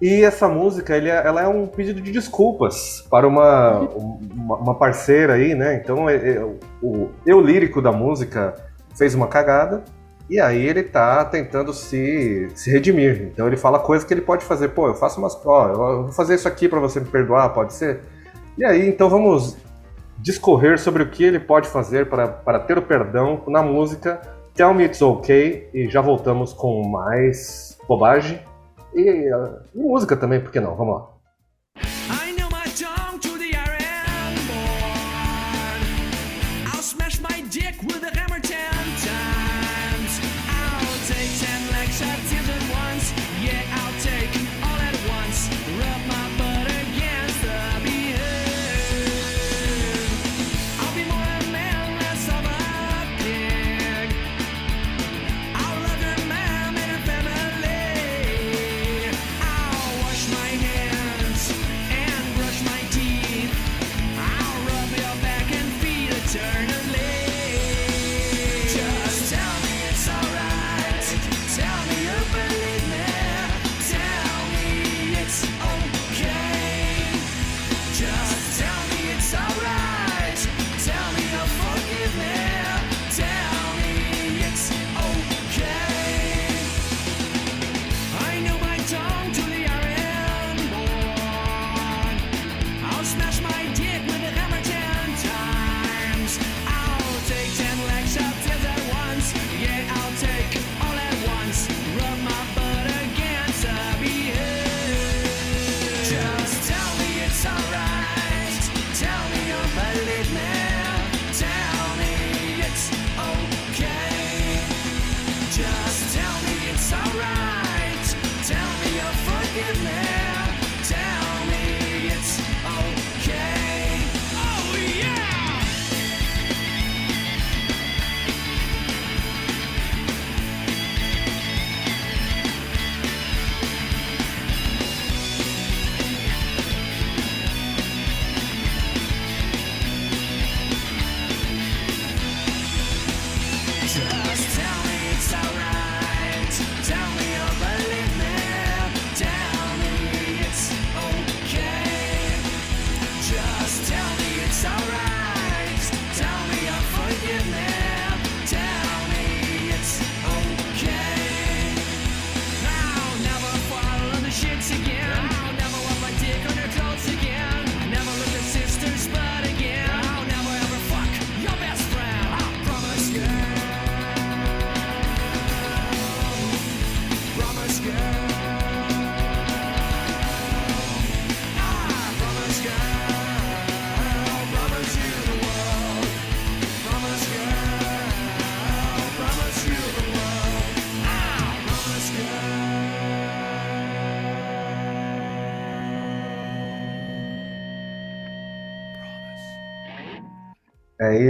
[0.00, 4.74] E essa música, ele é- ela é um pedido de desculpas para uma, uma, uma
[4.74, 5.76] parceira aí, né?
[5.76, 6.44] Então, é- é-
[6.82, 8.54] o eu lírico da música
[8.96, 9.82] fez uma cagada.
[10.28, 13.28] E aí ele tá tentando se, se redimir.
[13.32, 14.68] Então ele fala coisas que ele pode fazer.
[14.68, 15.38] Pô, eu faço umas.
[15.44, 18.00] Ó, eu vou fazer isso aqui pra você me perdoar, pode ser?
[18.56, 19.56] E aí, então vamos
[20.18, 24.20] discorrer sobre o que ele pode fazer para, para ter o perdão na música
[24.54, 25.68] Tell Me It's Okay.
[25.74, 28.40] E já voltamos com mais bobagem.
[28.94, 30.76] E, uh, e música também, por que não?
[30.76, 31.14] Vamos lá.
[66.34, 66.73] turn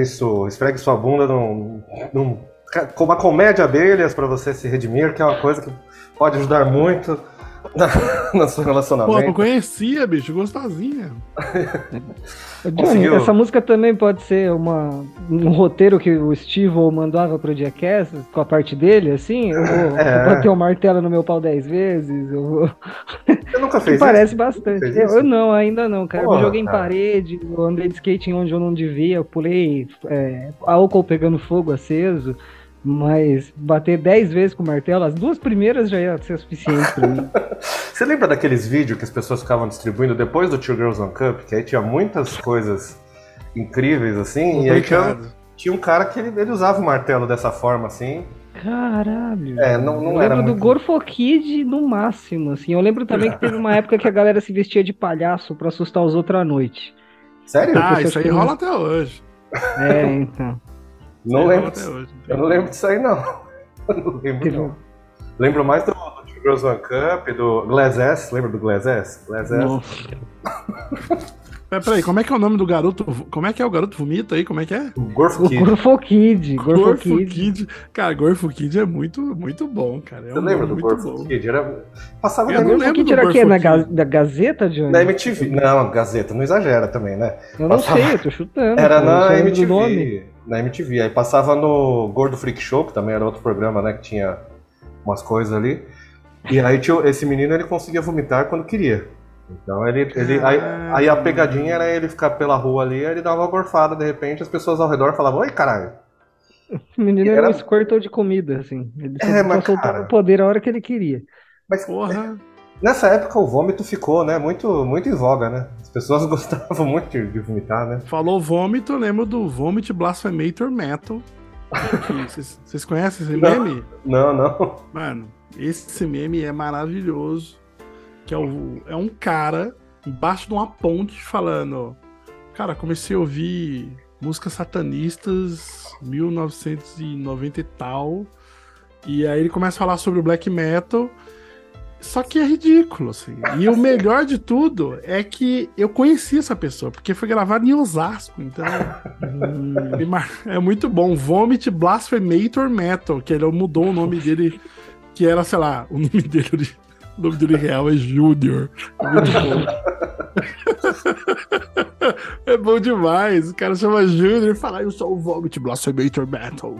[0.01, 2.39] isso, esfregue sua bunda num, num,
[2.99, 5.73] uma comédia abelhas pra você se redimir, que é uma coisa que
[6.19, 7.19] pode ajudar muito
[8.39, 9.33] no seu Pô, não relacionamento.
[9.35, 11.11] conhecia, bicho, gostosinha.
[12.77, 13.17] Conseguiu?
[13.17, 18.41] essa música também pode ser uma, um roteiro que o Steve mandava pro Jackass, com
[18.41, 19.51] a parte dele, assim.
[19.53, 20.25] Eu vou É.
[20.27, 22.33] bater o martelo no meu pau dez vezes.
[22.33, 22.71] Eu vou...
[23.27, 24.37] Você nunca Que fez parece isso?
[24.37, 24.83] bastante.
[24.85, 25.17] Eu, isso?
[25.19, 26.25] eu não, ainda não, cara.
[26.25, 26.79] Porra, eu joguei em cara.
[26.79, 31.71] parede, eu andei de skate onde eu não devia, eu pulei é, álcool pegando fogo
[31.73, 32.35] aceso.
[32.85, 37.07] Mas bater 10 vezes com o martelo, as duas primeiras já ia ser suficiente pra
[37.07, 37.31] mim.
[37.61, 41.41] Você lembra daqueles vídeos que as pessoas ficavam distribuindo depois do Two Girls One Cup?
[41.49, 43.01] Que aí tinha muitas coisas
[43.57, 45.17] incríveis assim, e aí tinha,
[45.57, 48.25] tinha um cara que ele, ele usava o martelo dessa forma assim.
[48.63, 49.59] Caralho.
[49.61, 50.63] É, não, não eu era lembro do muito...
[50.63, 52.73] Gorfo Kid no máximo, assim.
[52.75, 55.69] Eu lembro também que teve uma época que a galera se vestia de palhaço pra
[55.69, 56.95] assustar os outros à noite.
[57.47, 57.75] Sério?
[57.77, 59.23] Ah, isso aí rola até hoje.
[59.79, 60.61] É, então.
[61.25, 61.71] Não aí lembro.
[61.71, 62.09] hoje.
[62.29, 63.17] Eu não lembro disso aí não.
[63.89, 64.77] Eu não lembro não.
[65.39, 65.95] Lembro mais do,
[66.43, 69.27] Girls One Cup, do Glass S, lembra do Glass S?
[69.27, 70.09] Glass S.
[71.85, 73.05] Peraí, como é que é o nome do garoto?
[73.31, 74.45] Como é que é o garoto vomita aí?
[74.45, 74.93] Como é que é?
[74.97, 75.59] O Gorfo Kid.
[75.65, 76.55] Gorfo Kid.
[76.55, 77.27] Gorfo Kid.
[77.27, 77.69] Kid.
[77.93, 80.25] Cara, Gorfo Kid é muito, muito bom, cara.
[80.29, 81.25] É Você um lembra do Gorfo.
[81.27, 81.49] Kid?
[81.49, 81.85] Era...
[82.23, 83.45] Passava Eu na, Gorfo lembro Kid era o quê?
[83.45, 83.59] Na.
[83.59, 84.93] Ga- da Gazeta, Johnny?
[84.93, 85.49] na MTV.
[85.51, 87.35] Não, Gazeta, não exagera também, né?
[87.59, 88.81] Eu não Passava- sei, eu tô chutando.
[88.81, 89.37] Era na.
[89.41, 90.27] MTV.
[90.47, 91.01] Na MTV.
[91.03, 93.93] Aí passava no Gordo Freak Show, que também era outro programa, né?
[93.95, 94.39] Que tinha
[95.05, 95.83] umas coisas ali.
[96.51, 99.09] E aí tinha, esse menino ele conseguia vomitar quando queria.
[99.51, 100.11] Então ele.
[100.15, 100.59] ele aí,
[100.93, 104.05] aí a pegadinha era ele ficar pela rua ali, aí ele dava uma gorfada, de
[104.05, 105.93] repente as pessoas ao redor falavam, oi caralho.
[106.97, 108.91] O menino era Era- um squirtle de comida, assim.
[108.99, 111.23] Ele É, só mas, soltava cara- o poder a hora que ele queria.
[111.69, 112.37] Mas Porra.
[112.81, 114.39] Nessa época o vômito ficou, né?
[114.39, 115.69] Muito, muito em voga, né?
[115.81, 118.01] As pessoas gostavam muito de, vomitar, né?
[118.07, 121.21] Falou vômito, eu lembro do Vomit Blasphemator Metal.
[122.65, 123.65] Vocês conhecem esse Não.
[123.65, 123.85] meme?
[124.05, 124.77] Não, não.
[124.93, 127.59] Mano, esse meme é maravilhoso.
[128.27, 129.75] Que é, o, é um cara
[130.07, 131.97] embaixo de uma ponte falando.
[132.55, 138.27] Cara, comecei a ouvir músicas satanistas 1990 e tal.
[139.07, 141.11] E aí ele começa a falar sobre o black metal.
[142.05, 143.35] Só que é ridículo, assim.
[143.59, 147.73] E o melhor de tudo é que eu conheci essa pessoa, porque foi gravado em
[147.75, 148.65] Osasco, então.
[150.07, 151.17] mar- é muito bom.
[151.17, 154.61] Vomit Blasphemator Metal, que ele mudou o nome dele,
[155.15, 156.69] que era, sei lá, o nome dele,
[157.19, 158.71] o nome dele real é Júnior.
[159.01, 159.65] É muito bom.
[162.47, 163.51] é bom demais.
[163.51, 166.77] O cara chama Júnior e fala, eu sou o Vomit Blasphemator Metal.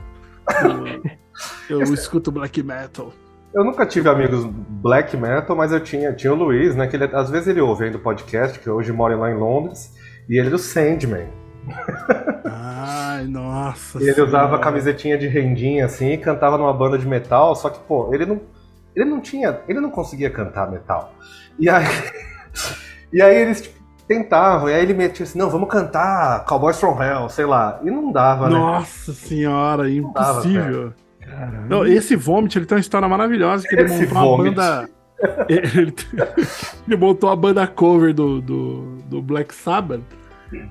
[1.69, 3.13] Eu, eu escuto black metal.
[3.55, 6.87] Eu nunca tive amigos black metal, mas eu tinha, tinha o Luiz, né?
[6.89, 9.93] Que ele- às vezes ele ouve ainda o podcast, que hoje mora lá em Londres,
[10.29, 11.29] e ele é do Sandman.
[12.45, 14.03] Ai, nossa.
[14.03, 14.63] E ele usava Senhora.
[14.63, 18.41] camisetinha de rendinha assim e cantava numa banda de metal, só que, pô, ele não.
[18.95, 19.59] Ele não tinha.
[19.69, 21.13] Ele não conseguia cantar metal.
[21.59, 21.85] E aí.
[23.13, 27.01] e aí eles tipo, tentavam, e aí ele metia assim, não, vamos cantar Cowboys from
[27.03, 27.81] Hell, sei lá.
[27.83, 28.57] E não dava, né?
[28.57, 30.93] Nossa senhora, dava, impossível.
[31.35, 31.67] Caramba.
[31.69, 34.55] Não, esse Vomit, ele tem uma história maravilhosa, que ele Esse montou uma Vomit.
[34.55, 34.89] banda...
[35.49, 35.95] Ele,
[36.87, 40.03] ele montou a banda cover do, do, do Black Sabbath,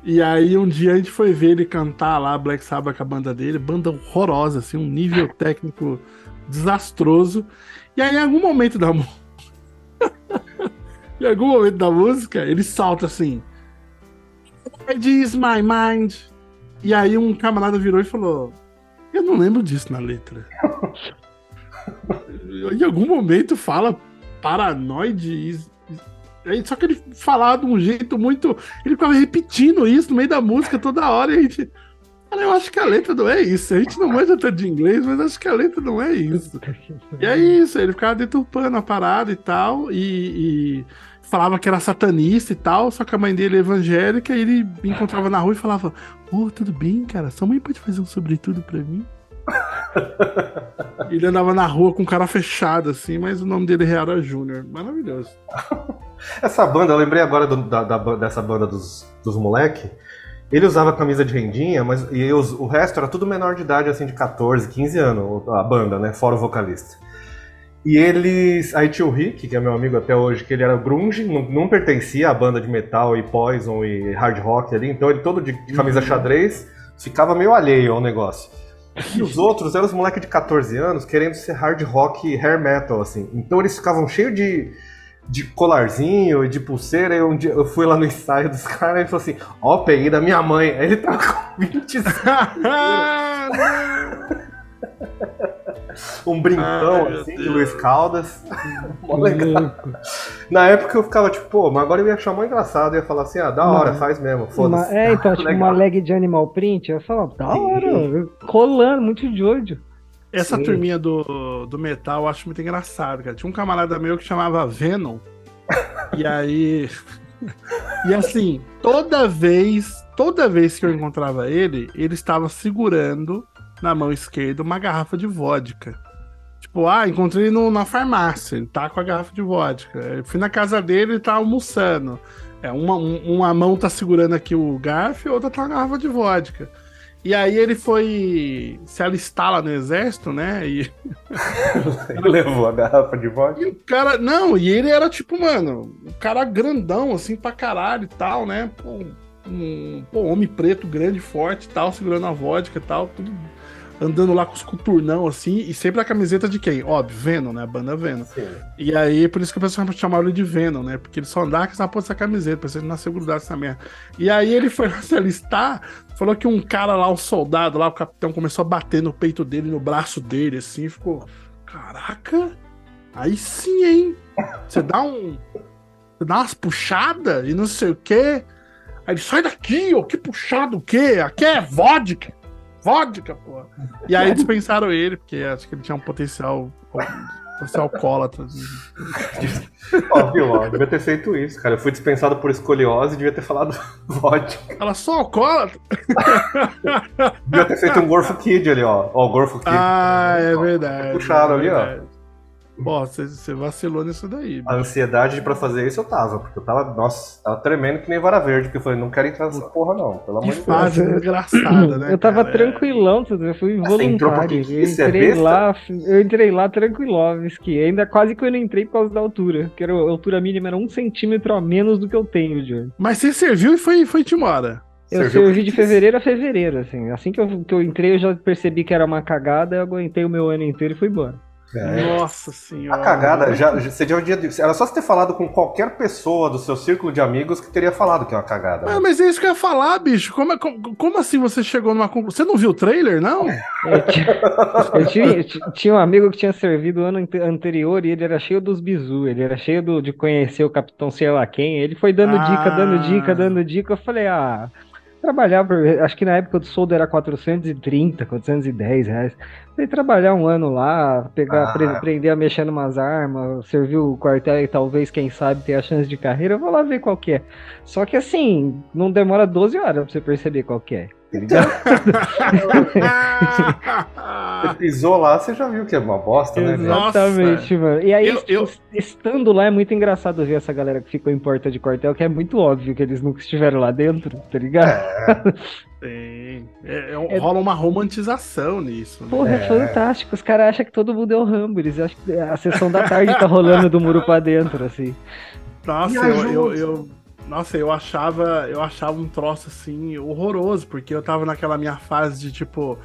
[0.04, 3.06] e aí um dia a gente foi ver ele cantar lá Black Sabbath com a
[3.06, 6.00] banda dele, banda horrorosa, assim, um nível técnico
[6.50, 7.44] desastroso,
[7.98, 9.08] e aí em algum momento da, mu-
[11.20, 13.42] Em algum momento da música, ele salta assim.
[15.04, 16.14] Is my mind.
[16.84, 18.54] E aí um camarada virou e falou:
[19.14, 20.46] Eu não lembro disso na letra.
[22.72, 23.98] em algum momento fala
[24.42, 25.34] paranoide.
[25.50, 25.72] is-
[26.66, 28.58] Só que ele falava de um jeito muito.
[28.86, 31.72] Ele ficava repetindo isso no meio da música toda hora e a gente.
[32.30, 33.74] Cara, eu acho que a letra não é isso.
[33.76, 36.60] A gente não manja tanto de inglês, mas acho que a letra não é isso.
[37.20, 39.98] E é isso, ele ficava deturpando a parada e tal, e,
[40.80, 40.86] e
[41.24, 44.64] falava que era satanista e tal, só que a mãe dele é evangélica, e ele
[44.84, 45.92] me encontrava na rua e falava:
[46.32, 47.32] Ô, tudo bem, cara?
[47.32, 49.06] Sua mãe pode fazer um sobretudo pra mim?
[51.10, 54.66] ele andava na rua com cara fechado, assim, mas o nome dele era Júnior.
[54.72, 55.30] Maravilhoso.
[56.42, 59.90] Essa banda, eu lembrei agora do- da, da dessa banda dos, dos moleque.
[60.52, 63.90] Ele usava camisa de rendinha, mas e os- o resto era tudo menor de idade,
[63.90, 66.14] assim, de 14, 15 anos, a banda, né?
[66.14, 66.98] Fora o vocalista.
[67.86, 68.74] E eles.
[68.74, 71.42] Aí tinha o Rick, que é meu amigo até hoje, que ele era grunge, não,
[71.42, 75.42] não pertencia à banda de metal e poison e hard rock ali, então ele todo
[75.42, 76.68] de, camisa xadrez
[76.98, 78.50] ficava meio alheio ao negócio.
[79.16, 82.60] E os outros eram os moleques de 14 anos querendo ser hard rock e hair
[82.60, 83.30] metal, assim.
[83.34, 84.72] Então eles ficavam cheios de,
[85.28, 87.16] de colarzinho e de pulseira.
[87.16, 89.80] E um dia eu fui lá no ensaio dos caras e ele falou assim: Ó,
[89.80, 90.70] peguei da minha mãe.
[90.70, 92.10] Aí ele tava com 25,
[96.26, 97.50] um brincão Ai, assim, de.
[97.50, 98.44] Luiz Caldas.
[99.02, 99.76] Mó legal.
[100.50, 102.96] Na época eu ficava tipo, pô, mas agora eu ia achar mó engraçado.
[102.96, 104.48] Eu ia falar assim: ah, da hora, faz mesmo.
[104.48, 104.94] Foda-se.
[104.94, 105.70] é, então, tipo Legal.
[105.70, 107.60] uma leg de animal print, eu falava, da Sim.
[107.60, 109.80] hora, colando, muito de olho.
[110.32, 110.64] Essa Sim.
[110.64, 113.36] turminha do, do metal eu acho muito engraçado, cara.
[113.36, 115.20] Tinha um camarada meu que chamava Venom.
[116.18, 116.90] e aí.
[118.08, 123.46] e assim, toda vez, toda vez que eu encontrava ele, ele estava segurando
[123.84, 126.00] na mão esquerda uma garrafa de vodka.
[126.60, 130.00] Tipo, ah, encontrei no, na farmácia, ele tá com a garrafa de vodka.
[130.00, 132.18] Eu fui na casa dele, ele tá almoçando.
[132.62, 135.68] É, uma, um- uma mão tá segurando aqui o garfo e outra tá com a
[135.76, 136.70] garrafa de vodka.
[137.26, 140.68] E aí ele foi se alistar lá no exército, né?
[140.68, 140.92] E,
[142.10, 143.62] Ele levou a garrafa de vodka.
[143.62, 144.18] e o cara.
[144.18, 148.70] Não, e ele era tipo, mano, um cara grandão, assim, pra caralho e tal, né?
[148.82, 149.06] Pô,
[149.48, 153.32] um pô, homem preto, grande, forte e tal, segurando a vodka e tal, tudo
[154.04, 156.84] andando lá com os coturnão, assim, e sempre a camiseta de quem?
[156.84, 157.64] Óbvio, Venom, né?
[157.64, 158.26] A banda Venom.
[158.26, 158.48] Sim.
[158.78, 160.98] E aí, por isso que o pessoal chamava ele de Venom, né?
[160.98, 163.80] Porque ele só andava com essa porra dessa camiseta, pra ele nasceu grudado essa merda.
[164.20, 165.82] E aí ele foi lá se alistar,
[166.18, 169.46] falou que um cara lá, o soldado lá, o capitão, começou a bater no peito
[169.46, 171.26] dele, no braço dele, assim, ficou.
[171.66, 172.52] Caraca!
[173.16, 174.16] Aí sim, hein?
[174.68, 175.38] Você dá um.
[176.18, 178.44] Você dá umas puxadas e não sei o quê.
[179.06, 181.22] Aí ele sai daqui, ô, que puxado o quê?
[181.24, 182.34] Aqui é vodka!
[182.84, 183.66] Vodka, pô!
[184.08, 186.72] E aí dispensaram ele, porque acho que ele tinha um potencial.
[186.92, 188.46] Potencial alcoólatra.
[190.12, 191.76] Ó, viu, ó, devia ter feito isso, cara.
[191.76, 194.76] Eu fui dispensado por escoliose e devia ter falado vodka.
[194.80, 195.80] Ela só alcoólatra?
[197.46, 199.10] Devia ter feito um Gorfo Kid ali, ó.
[199.14, 199.70] Ó, o Gorfo Kid.
[199.70, 201.14] Ah, é verdade.
[201.14, 202.13] Puxaram é ali, ó.
[202.82, 204.64] Pô, você- vacilou nisso daí.
[204.68, 208.20] A ansiedade pra fazer isso eu tava, porque eu tava, nossa, tava tremendo que nem
[208.20, 210.66] vara verde, porque eu falei, não quero entrar nessa porra não, pelo amor de Deus.
[210.66, 212.14] fase engraçada, né?
[212.14, 212.58] eu tava cara?
[212.58, 214.58] tranquilão, tudo, eu fui você entrou voluntário.
[214.62, 215.42] porque Eu quis ser entrei besta?
[215.44, 217.80] lá, eu entrei lá tranquilovski.
[217.80, 219.72] Ainda quase que eu não entrei por causa da altura.
[219.76, 222.90] Que era, a altura mínima era um centímetro a menos do que eu tenho, Johnny.
[222.98, 224.82] Mas você serviu e foi, foi te embora.
[225.12, 227.12] Eu servi de fevereiro a fevereiro, assim.
[227.12, 230.26] Assim que eu, que eu entrei, eu já percebi que era uma cagada, eu aguentei
[230.26, 231.36] o meu ano inteiro e fui embora.
[231.76, 232.04] É.
[232.18, 233.02] Nossa senhora.
[233.02, 236.50] A cagada, já, já- você já podia, era só você ter falado com qualquer pessoa
[236.50, 238.86] do seu círculo de amigos que teria falado que é uma cagada.
[238.90, 239.00] Ah, né?
[239.02, 240.34] mas é isso que eu ia falar, bicho.
[240.34, 242.46] Como, é- como, como assim você chegou numa conclusão?
[242.46, 243.48] Você não viu o trailer, não?
[243.48, 244.42] Eu tinha,
[244.94, 248.12] eu tinha- eu ti- tinha um amigo que tinha servido o ano ante- anterior e
[248.12, 251.46] ele era cheio dos bizu, ele era cheio do- de conhecer o capitão sei lá
[251.46, 251.80] quem.
[251.80, 252.98] Ele foi dando dica, dando Ah.
[252.98, 253.94] dica, dando dica.
[253.94, 254.70] Eu falei, ah,
[255.22, 259.34] trabalhar, por- acho que na época do soldo era 430, 410 reais.
[259.76, 261.74] Falei, trabalhar um ano lá, pegar, Ah.
[261.74, 265.82] pre- aprender a mexer numas armas, servir o quartel e talvez, quem sabe, ter a
[265.82, 267.42] chance de carreira, eu vou lá ver qual que é.
[267.84, 271.08] Só que assim, não demora 12 horas pra você perceber qual que é.
[271.34, 271.68] tá ligado?
[274.64, 276.76] Você pisou lá, você já viu que é uma bosta, né?
[276.76, 278.02] Exatamente, mano.
[278.02, 281.40] E aí, Eu- eu- estando lá, é muito engraçado ver essa galera que ficou em
[281.40, 285.54] porta de quartel, que é muito óbvio que eles nunca estiveram lá dentro, tá ligado?
[286.84, 289.24] É- é- É- rola uma romantização nisso.
[289.24, 289.30] né?
[289.30, 289.68] Porra, é.
[289.68, 290.34] fantástico.
[290.36, 291.80] Os caras acham que todo mundo é o Rambo.
[291.80, 295.16] Eles acham que a sessão da tarde tá rolando do muro pra dentro, assim.
[295.86, 297.10] Nossa, eu, eu, eu-
[297.48, 302.40] nossa, eu achava, eu achava um troço assim horroroso, porque eu tava naquela minha fase
[302.40, 302.98] de tipo,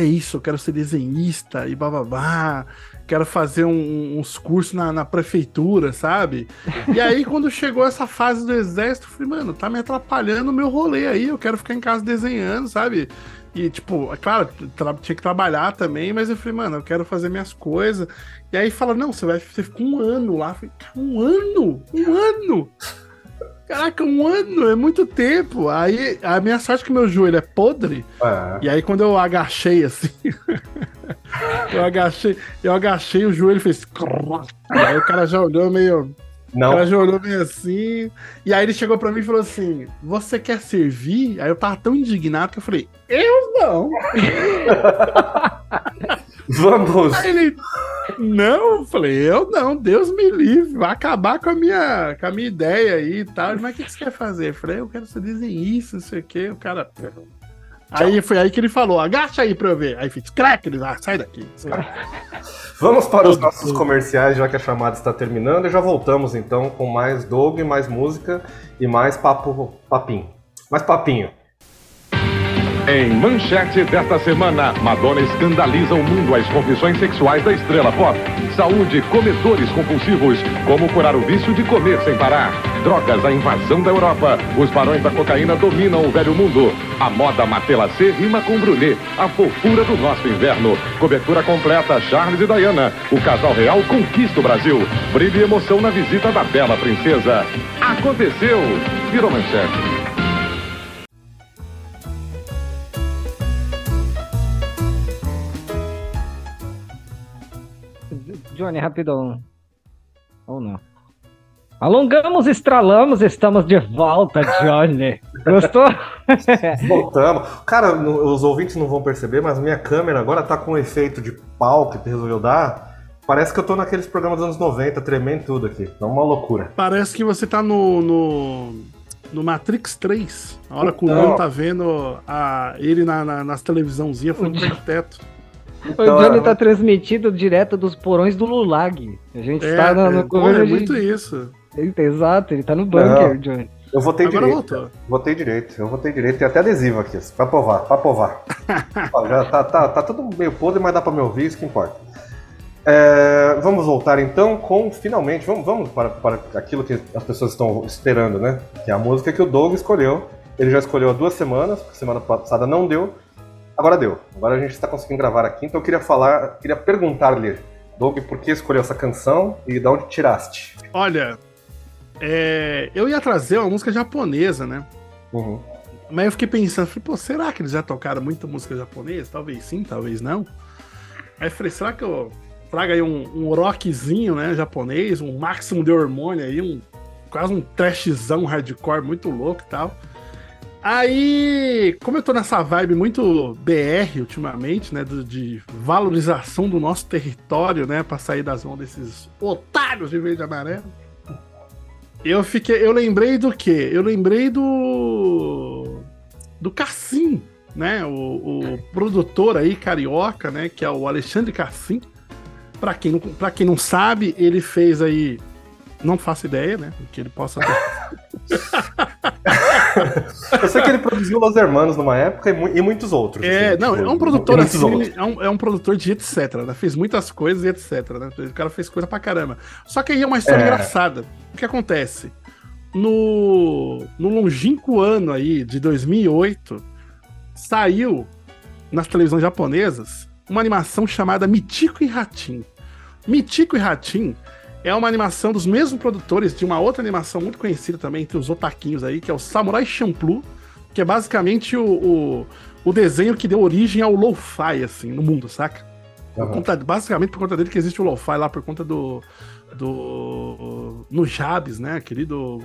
[0.00, 2.66] é isso, eu quero ser desenhista e bababá,
[3.06, 6.46] quero fazer um- uns cursos na, na prefeitura, sabe?
[6.94, 10.54] E aí, quando chegou essa fase do exército, eu falei, mano, tá me atrapalhando o
[10.54, 13.08] meu rolê aí, eu quero ficar em casa desenhando, sabe?
[13.54, 14.50] E, tipo, é claro,
[15.00, 18.06] tinha que trabalhar também, mas eu falei, mano, eu quero fazer minhas coisas.
[18.52, 20.50] E aí fala, não, você vai você fica um ano lá.
[20.50, 21.82] Eu falei, "Cara, um ano?
[21.94, 22.68] Um ano?
[23.68, 25.68] Caraca, um ano é muito tempo.
[25.68, 28.04] Aí a minha sorte é que meu joelho é podre.
[28.22, 28.58] É.
[28.62, 30.08] E aí quando eu agachei assim,
[31.72, 33.84] eu agachei, eu agachei o joelho fez.
[34.70, 36.14] aí o cara já olhou meio.
[36.54, 38.10] O Não, cara já olhou meio assim.
[38.44, 41.40] E aí ele chegou pra mim e falou assim: Você quer servir?
[41.40, 43.90] Aí eu tava tão indignado que eu falei, eu não.
[46.48, 47.12] vamos.
[47.14, 47.56] Aí ele.
[48.18, 52.48] Não, falei, eu não, Deus me livre, vai acabar com a minha, com a minha
[52.48, 53.58] ideia aí e tal.
[53.58, 54.50] Mas o que que você quer fazer?
[54.50, 56.50] Eu falei, eu quero ser desenhista, não sei o quê.
[56.50, 56.90] O cara.
[57.90, 59.98] Aí foi aí que ele falou, agacha aí pra eu ver.
[59.98, 61.46] Aí fiz crack, ele, ah, sai daqui.
[62.80, 66.68] Vamos para os nossos comerciais, já que a chamada está terminando, e já voltamos então
[66.68, 68.42] com mais Doug, mais música
[68.78, 70.28] e mais papo, papinho.
[70.70, 71.30] Mais papinho.
[72.88, 78.16] Em manchete desta semana, Madonna escandaliza o mundo às confissões sexuais da estrela pop.
[78.54, 82.52] Saúde, comedores compulsivos, como curar o vício de comer sem parar.
[82.84, 84.38] Drogas, a invasão da Europa.
[84.56, 86.72] Os barões da cocaína dominam o velho mundo.
[87.00, 90.78] A moda Matelassé rima com Brunet, a fofura do nosso inverno.
[91.00, 92.92] Cobertura completa, Charles e Diana.
[93.10, 94.86] O casal real conquista o Brasil.
[95.12, 97.44] Brilho e emoção na visita da bela princesa.
[97.80, 98.60] Aconteceu!
[99.10, 99.95] Virou manchete.
[108.66, 109.40] Johnny, rapidão.
[110.46, 110.80] Ou não?
[111.80, 115.20] Alongamos, estralamos, estamos de volta, Johnny.
[115.44, 115.84] Gostou?
[116.88, 117.46] Voltamos.
[117.64, 121.20] Cara, no- os ouvintes não vão perceber, mas minha câmera agora tá com um efeito
[121.20, 122.96] de pau que resolveu dar.
[123.26, 125.88] Parece que eu tô naqueles programas dos anos 90, tremendo tudo aqui.
[126.00, 126.72] É uma loucura.
[126.74, 128.00] Parece que você tá no.
[128.02, 128.72] no,
[129.32, 130.58] no Matrix 3.
[130.70, 131.28] A hora que o Então.
[131.28, 135.18] Neo tá vendo a, ele na, na- nas televisãozinhas falando pro teto.
[135.98, 139.18] O Johnny é- tá transmitido direto dos porões do Lulag.
[139.34, 141.50] A gente É, está no, no é, governo é de- muito isso.
[141.96, 143.36] Exato, ele tá no bunker, Não.
[143.36, 143.70] Johnny.
[143.92, 144.74] Eu votei Agora direito.
[144.74, 144.90] voltou.
[145.08, 146.38] Votei direito, eu votei direito.
[146.38, 148.42] Tem até adesivo aqui, pra provar, pra provar.
[149.12, 151.64] Ó, Já tá, tá, tá tudo meio podre, mas dá pra me ouvir, isso que
[151.64, 151.94] importa.
[152.84, 157.84] É, vamos voltar então com, finalmente, vamos, vamos para, para aquilo que as pessoas estão
[157.84, 158.60] esperando, né?
[158.84, 160.28] Que é a música que o Doug escolheu.
[160.58, 163.14] Ele já escolheu há duas semanas, porque semana passada não deu.
[163.76, 164.18] Agora deu.
[164.34, 167.58] Agora a gente está conseguindo gravar aqui, então eu queria falar, queria perguntar-lhe,
[167.98, 170.76] Doug, por que escolheu essa canção e de onde tiraste?
[170.92, 171.38] Olha,
[172.20, 174.84] é, eu ia trazer uma música japonesa, né?
[175.32, 175.60] Uhum.
[176.10, 179.28] Mas eu fiquei pensando, falei, pô, será que eles já tocaram muita música japonesa?
[179.32, 180.46] Talvez sim, talvez não.
[181.38, 182.30] Aí eu falei, será que eu
[182.70, 186.80] trago aí um, um rockzinho, né, japonês, um máximo de hormônio aí, um
[187.30, 189.94] quase um trashzão hardcore muito louco e tal.
[190.88, 197.06] Aí, como eu tô nessa vibe muito BR ultimamente, né, do- de valorização do nosso
[197.06, 200.84] território, né, pra sair das mãos desses otários de verde e amarelo,
[202.24, 203.90] eu fiquei, eu lembrei do quê?
[203.92, 206.02] Eu lembrei do
[206.60, 207.42] do Cassim,
[207.74, 208.04] né?
[208.04, 208.10] O,
[208.74, 210.68] o produtor aí carioca, né?
[210.68, 212.00] Que é o Alexandre Cassim.
[212.80, 215.38] Para quem não, para quem não sabe, ele fez aí,
[216.04, 216.92] não faço ideia, né?
[217.10, 217.58] Que ele possa.
[220.62, 223.44] Eu sei que ele produziu Los Hermanos numa época e, mu- muitos outros.
[223.44, 225.16] É, assim, não, tipo, é um produtor assim, outros.
[225.16, 226.74] é um, é um produtor de etc, né?
[226.74, 228.28] Fez muitas coisas e etc, né?
[228.46, 229.58] O cara fez coisa pra caramba.
[229.86, 230.66] Só que aí é uma história É.
[230.66, 231.24] engraçada.
[231.52, 232.30] O que acontece?
[232.94, 236.82] No, no longínquo ano aí de 2008,
[237.54, 238.26] saiu
[238.90, 242.64] nas televisões japonesas uma animação chamada Mitico e Ratim.
[243.26, 244.34] Mitico e Ratim
[244.84, 248.48] é uma animação dos mesmos produtores de uma outra animação muito conhecida também entre os
[248.48, 250.42] otaquinhos aí, que é o Samurai Champloo,
[250.94, 252.46] que é basicamente o, o,
[252.84, 255.84] o desenho que deu origem ao lo-fi, assim, no mundo, saca?
[256.34, 256.52] Por Aham.
[256.52, 259.22] conta- basicamente por conta dele que existe o lo-fi lá, por conta do.
[259.74, 261.06] do.
[261.10, 262.00] No Jabs, né?
[262.00, 262.62] Querido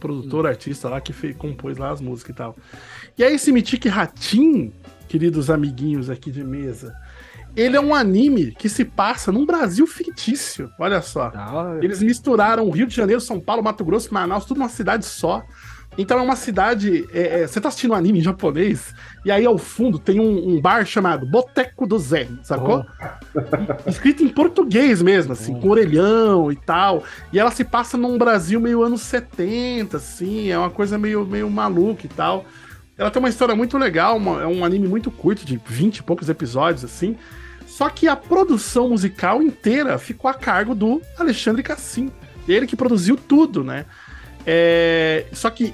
[0.00, 2.56] produtor, artista lá que fez, compôs lá as músicas e tal.
[3.16, 4.72] E aí, esse Mitique Ratim,
[5.08, 6.92] queridos amiguinhos aqui de mesa,
[7.56, 10.70] ele é um anime que se passa num Brasil fictício.
[10.78, 11.30] Olha só.
[11.52, 11.84] Hora.
[11.84, 15.42] Eles misturaram Rio de Janeiro, São Paulo, Mato Grosso, Manaus, tudo numa cidade só.
[15.98, 17.06] Então é uma cidade.
[17.12, 18.94] é, é, você tá assistindo um anime em japonês,
[19.26, 22.82] e aí ao fundo tem um, um bar chamado Boteco do Zé, sacou?
[23.86, 27.04] Escrito em português mesmo, assim, com orelhão e tal.
[27.30, 31.50] E ela se passa num Brasil meio anos 70, assim, é uma coisa meio, meio
[31.50, 32.46] maluca e tal.
[32.96, 36.02] Ela tem uma história muito legal, uma- é um anime muito curto, de 20 e
[36.02, 37.16] poucos episódios, assim.
[37.72, 42.12] Só que a produção musical inteira ficou a cargo do Alexandre Cassim.
[42.46, 43.86] Ele que produziu tudo, né?
[44.46, 45.72] É, só que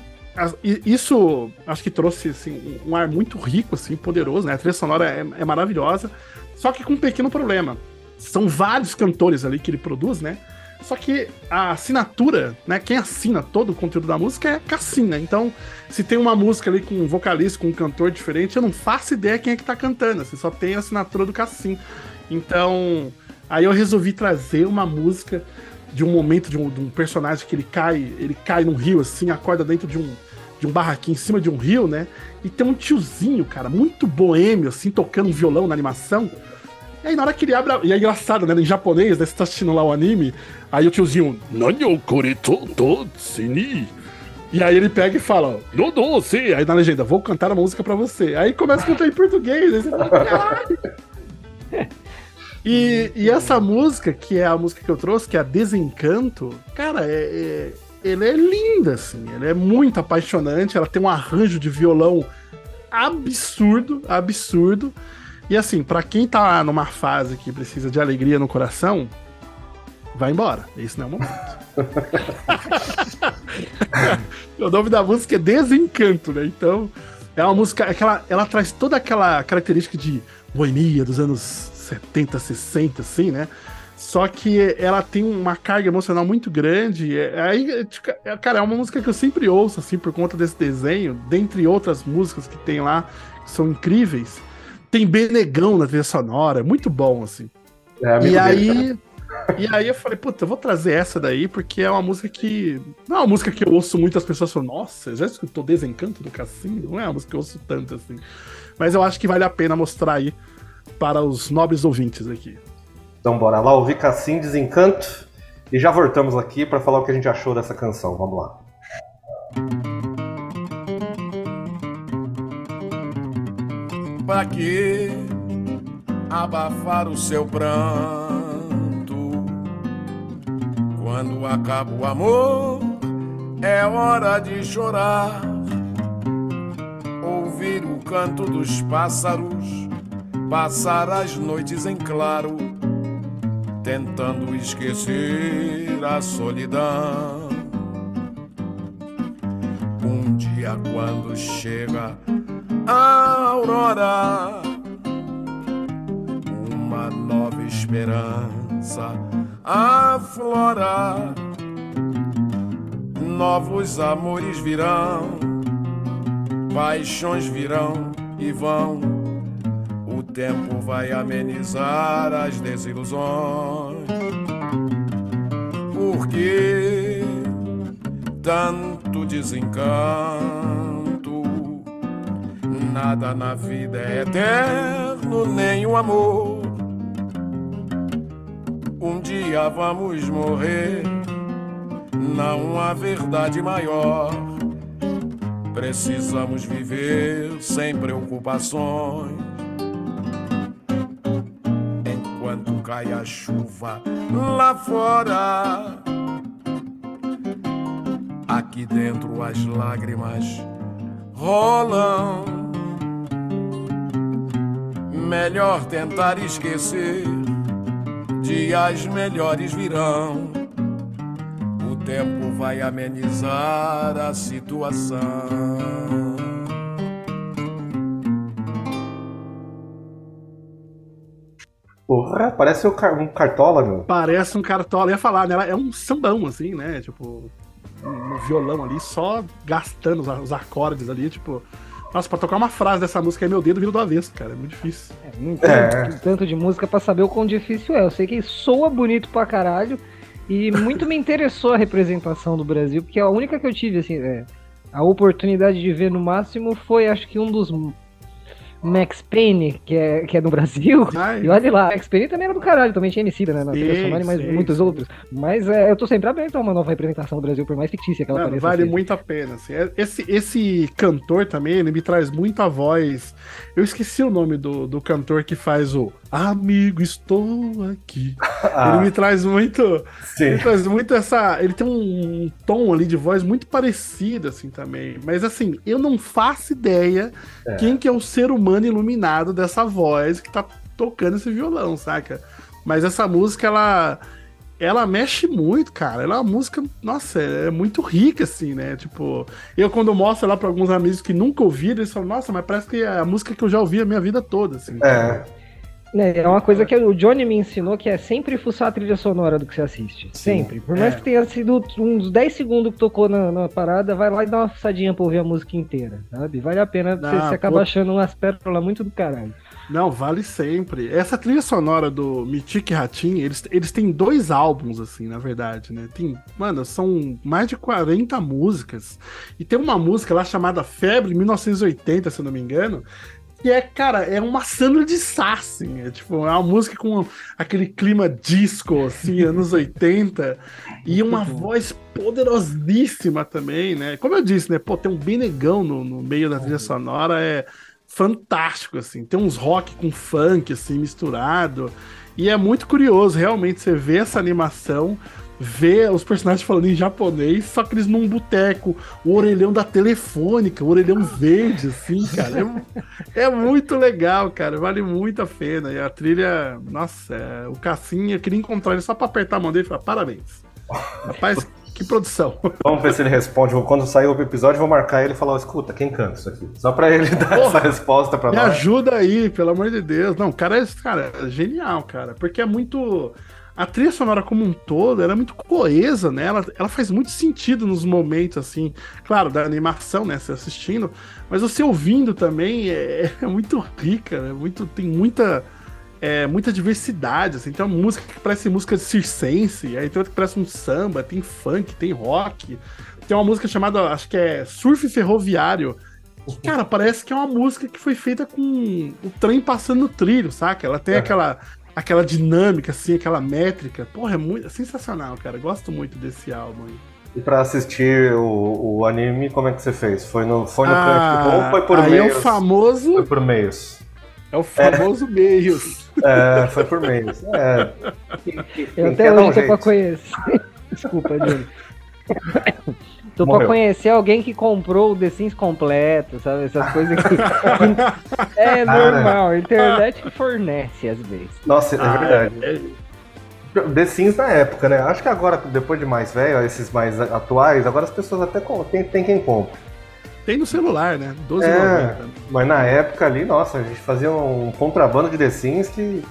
[0.87, 4.55] isso acho que trouxe assim, um ar muito rico, assim, poderoso, né?
[4.55, 6.09] A trilha sonora é, é maravilhosa,
[6.55, 7.77] só que com um pequeno problema.
[8.17, 10.39] São vários cantores ali que ele produz, né?
[10.89, 12.79] Só que a assinatura, né?
[12.79, 15.21] Quem assina todo o conteúdo da música é Cassim, né?
[15.21, 15.53] Então,
[15.91, 19.13] se tem uma música ali com um vocalista, com um cantor diferente, eu não faço
[19.13, 20.23] ideia quem é que tá cantando.
[20.23, 21.79] Assim, só tem a assinatura do Cassim.
[22.31, 23.13] Então,
[23.51, 25.45] aí eu resolvi trazer uma música
[25.93, 29.01] de um momento de um, de um personagem que ele cai, ele cai num rio
[29.01, 30.11] assim, acorda dentro de um
[30.59, 32.09] de um barraquinho em cima de um rio, né?
[32.43, 36.31] E tem um tiozinho, cara, muito boêmio assim, tocando um violão na animação.
[37.03, 37.81] E aí na hora que ele abre, a...
[37.83, 40.35] e é engraçado, né, em japonês, né, você tá assistindo lá o anime,
[40.71, 43.87] aí o tiozinho, "Nanyo kore to to tsuni?"
[44.53, 46.55] E aí ele pega e fala, no, sim.
[46.55, 48.35] Aí na legenda, vou cantar a música pra você.
[48.35, 49.75] Aí começa a cantar em português.
[49.75, 50.79] Aí você fala, caralho.
[52.65, 56.53] E, e essa música, que é a música que eu trouxe, que é a Desencanto,
[56.75, 57.73] cara, é,
[58.05, 59.25] é, ela é linda, assim.
[59.35, 60.77] Ela é muito apaixonante.
[60.77, 62.27] Ela tem um arranjo de violão
[62.91, 64.93] absurdo, absurdo.
[65.51, 69.09] E assim, pra quem tá numa fase que precisa de alegria no coração,
[70.15, 70.67] vai embora.
[70.77, 71.59] Esse não é o momento.
[74.59, 76.45] o nome da música é Desencanto, né?
[76.45, 76.91] Então,
[77.35, 77.85] é uma música.
[77.85, 80.21] Aquela, ela traz toda aquela característica de
[80.55, 83.49] boemia dos anos 70, 60, assim, né?
[83.97, 87.19] Só que ela tem uma carga emocional muito grande.
[87.19, 90.13] É- Aí, é, tipo, é, cara, é uma música que eu sempre ouço, assim, por
[90.13, 93.09] conta desse desenho, dentre outras músicas que tem lá,
[93.45, 94.41] que são incríveis.
[94.91, 97.51] Tem Benegão na trilha sonora, é muito bom, assim.
[98.03, 98.99] É E dele, aí,
[99.59, 102.81] e aí eu falei, puta, eu vou trazer essa daí, porque é uma música que.
[103.09, 106.31] Não é uma música que eu ouço muitas pessoas falam, nossa, já escutou Desencanto do
[106.31, 106.81] Cassim?
[106.85, 108.17] Não é uma música que eu ouço tanto assim.
[108.79, 110.33] Mas eu acho que vale a pena mostrar aí
[110.99, 112.59] para os nobres ouvintes aqui.
[113.21, 115.29] Então bora lá ouvir Cassim Desencanto
[115.73, 118.17] e já voltamos aqui pra falar o que a gente achou dessa canção.
[118.17, 118.59] Vamos lá.
[124.29, 125.09] Pra que
[126.29, 129.17] abafar o seu pranto?
[131.03, 132.79] Quando acaba o amor,
[133.63, 135.41] é hora de chorar.
[137.25, 139.89] Ouvir o canto dos pássaros,
[140.51, 142.55] passar as noites em claro,
[143.83, 147.49] tentando esquecer a solidão.
[150.05, 152.15] Um dia, quando chega
[152.89, 154.63] a aurora,
[156.73, 159.11] uma nova esperança
[159.63, 161.35] aflora.
[163.21, 165.39] Novos amores virão,
[166.75, 169.01] paixões virão e vão.
[170.07, 174.09] O tempo vai amenizar as desilusões.
[175.93, 177.23] Porque
[178.43, 180.88] tanto desencanto.
[183.01, 186.63] Nada na vida é eterno, nem o amor.
[189.01, 191.05] Um dia vamos morrer,
[192.13, 194.33] não há verdade maior.
[195.73, 199.31] Precisamos viver sem preocupações.
[202.05, 204.03] Enquanto cai a chuva
[204.57, 206.03] lá fora,
[208.49, 210.45] aqui dentro as lágrimas
[211.33, 212.58] rolam.
[215.29, 217.23] Melhor tentar esquecer,
[218.43, 220.51] dias melhores virão.
[221.91, 225.19] O tempo vai amenizar a situação.
[232.07, 233.99] Porra, parece um, car- um cartola, meu.
[234.05, 235.69] Parece um cartola, eu ia falar, né?
[235.69, 237.03] É um sambão, assim, né?
[237.03, 237.51] Tipo,
[238.03, 241.63] no violão ali, só gastando os, os acordes ali, tipo.
[242.13, 244.53] Nossa, pra tocar uma frase dessa música aí, meu dedo vira do avesso, cara.
[244.53, 245.15] É muito difícil.
[245.25, 246.09] É, não tem É.
[246.23, 248.03] tanto de música pra saber o quão difícil é.
[248.05, 249.99] Eu sei que soa bonito pra caralho.
[250.49, 254.15] E muito me interessou a representação do Brasil, porque a única que eu tive, assim,
[254.17, 254.47] é,
[254.91, 257.71] a oportunidade de ver no máximo foi, acho que um dos
[258.83, 261.09] Max Payne, que é, que é no Brasil.
[261.17, 263.65] Ai, E olha lá, Max Payne também era do caralho, também tinha MC, né?
[263.65, 265.09] Na trilha sonora e mais sim, muitos outros.
[265.33, 268.25] Mas é, eu tô sempre aberto a uma nova representação do Brasil, por mais fictícia
[268.25, 268.91] que ela Mano, pareça vale ser.
[268.91, 269.55] muito a pena.
[269.55, 269.73] Assim.
[269.75, 273.35] É- Esse, esse cantor também, ele me traz muita voz.
[273.77, 278.37] Eu esqueci o nome do, do cantor que faz o Amigo, estou aqui.
[278.61, 280.05] Ah, Ele me traz muito.
[280.37, 280.45] sim.
[280.45, 281.63] Ele traz muito essa.
[281.63, 285.17] Ele tem um tom ali de voz muito parecido, assim, também.
[285.25, 287.33] Mas assim, eu não faço ideia
[287.65, 287.77] É.
[287.77, 290.65] quem que é o ser humano iluminado dessa voz que tá
[290.97, 292.41] tocando esse violão, saca?
[292.85, 294.19] Mas essa música, ela.
[294.81, 296.23] Ela mexe muito, cara.
[296.25, 298.95] Ela é uma música, nossa, é muito rica, assim, né?
[298.97, 299.45] Tipo,
[299.77, 302.87] eu quando mostro lá pra alguns amigos que nunca ouviram, eles falam, nossa, mas parece
[302.89, 304.97] que é a música que eu já ouvi a minha vida toda, assim.
[305.03, 305.43] É,
[306.15, 309.59] é uma coisa que o Johnny me ensinou que é sempre fuçar a trilha sonora
[309.59, 310.31] do que você assiste.
[310.33, 310.81] Sempre.
[310.81, 311.17] Por mais é.
[311.17, 314.59] que tenha sido uns 10 segundos que tocou na, na parada, vai lá e dá
[314.59, 316.61] uma fuçadinha pra ouvir a música inteira, sabe?
[316.61, 317.83] Vale a pena, você, Ah, você acaba pô.
[317.83, 319.55] achando umas pérolas muito do caralho.
[319.89, 321.09] Não, vale sempre.
[321.09, 326.09] Essa trilha sonora do Mitic Ratinho, eles, eles têm dois álbuns, assim, na verdade, né?
[326.13, 329.19] Tem, mano, são mais de 40 músicas.
[329.59, 333.03] E tem uma música lá chamada Febre 1980, se eu não me engano.
[333.61, 336.03] Que é, cara, é uma Sandra de Sá, assim.
[336.03, 340.57] É tipo, é uma música com aquele clima disco, assim, anos 80.
[341.05, 344.17] E uma voz poderosíssima também, né?
[344.17, 344.79] Como eu disse, né?
[344.79, 347.67] Pô, tem um Benegão no, no meio da trilha sonora, é
[348.07, 349.25] fantástico, assim.
[349.25, 351.93] Tem uns rock com funk, assim, misturado.
[352.37, 355.19] E é muito curioso, realmente, você vê essa animação,
[355.61, 360.85] vê os personagens falando em japonês, só que eles num boteco, o orelhão da telefônica,
[360.85, 362.83] o orelhão verde, assim, cara.
[363.35, 364.79] É, é muito legal, cara.
[364.79, 365.93] Vale muito a pena.
[365.93, 369.61] E a trilha, nossa, é, o Cassim, eu queria encontrar ele só pra apertar a
[369.61, 370.63] mão dele e falar, parabéns.
[371.27, 372.59] Rapaz, que produção.
[372.85, 373.75] Vamos ver se ele responde.
[373.83, 376.69] Quando sair o episódio, vou marcar ele e falar: escuta, quem canta isso aqui?
[376.77, 378.71] Só pra ele dar essa resposta pra Me nós.
[378.71, 380.37] ajuda aí, pelo amor de Deus.
[380.37, 382.35] Não, o cara é, cara, é genial, cara.
[382.39, 383.33] Porque é muito.
[383.79, 386.47] A trilha sonora como um todo, ela é muito coesa, né?
[386.47, 388.93] Ela, ela faz muito sentido nos momentos, assim,
[389.25, 390.37] claro, da animação, né?
[390.37, 391.13] Você assistindo,
[391.49, 394.53] mas você ouvindo também é, é muito rica, né?
[394.53, 395.65] Muito, tem muita.
[396.21, 400.25] É, muita diversidade, assim, tem uma música que parece música de circense, aí tem outra
[400.25, 402.77] que parece um samba, tem funk, tem rock,
[403.29, 405.97] tem uma música chamada, acho que é Surf Ferroviário,
[406.65, 410.51] Cara, parece que é uma música que foi feita com o trem passando no trilho,
[410.51, 410.87] saca?
[410.87, 411.19] Ela tem É.
[411.19, 411.59] aquela,
[411.99, 414.07] aquela dinâmica, assim, aquela métrica.
[414.13, 415.59] Porra, é muito é sensacional, cara.
[415.59, 416.95] Gosto muito desse álbum aí.
[417.37, 420.25] E pra assistir o, o anime, como é que você fez?
[420.25, 423.13] Foi no, foi no Ah, Crunchyroll ou foi por aí é o famoso.
[423.15, 423.99] Foi por meios.
[424.51, 426.09] É o famoso meios.
[426.25, 427.45] É, foi por meios.
[427.45, 427.93] É.
[428.97, 430.63] Eu até dá um hoje tô pra conhecer.
[430.91, 431.67] Desculpa, Johnny.
[433.39, 433.69] Tô pra Morreu.
[433.69, 436.65] conhecer alguém que comprou o The Sims completo, sabe?
[436.65, 437.37] Essas coisas que.
[438.61, 441.49] é normal, a internet fornece às vezes.
[441.65, 442.55] Nossa, é Ah, verdade.
[442.65, 443.09] é-
[443.95, 444.99] The Sims na época, né?
[444.99, 448.83] Acho que agora, depois de mais velho, esses mais atuais, agora as pessoas até com-
[448.83, 449.73] tem, tem quem compra.
[450.45, 451.35] Tem no celular, né?
[451.49, 451.67] 12,90.
[451.69, 452.17] É,
[452.51, 456.25] mas na época ali, nossa, a gente fazia um contrabando de The Sims que.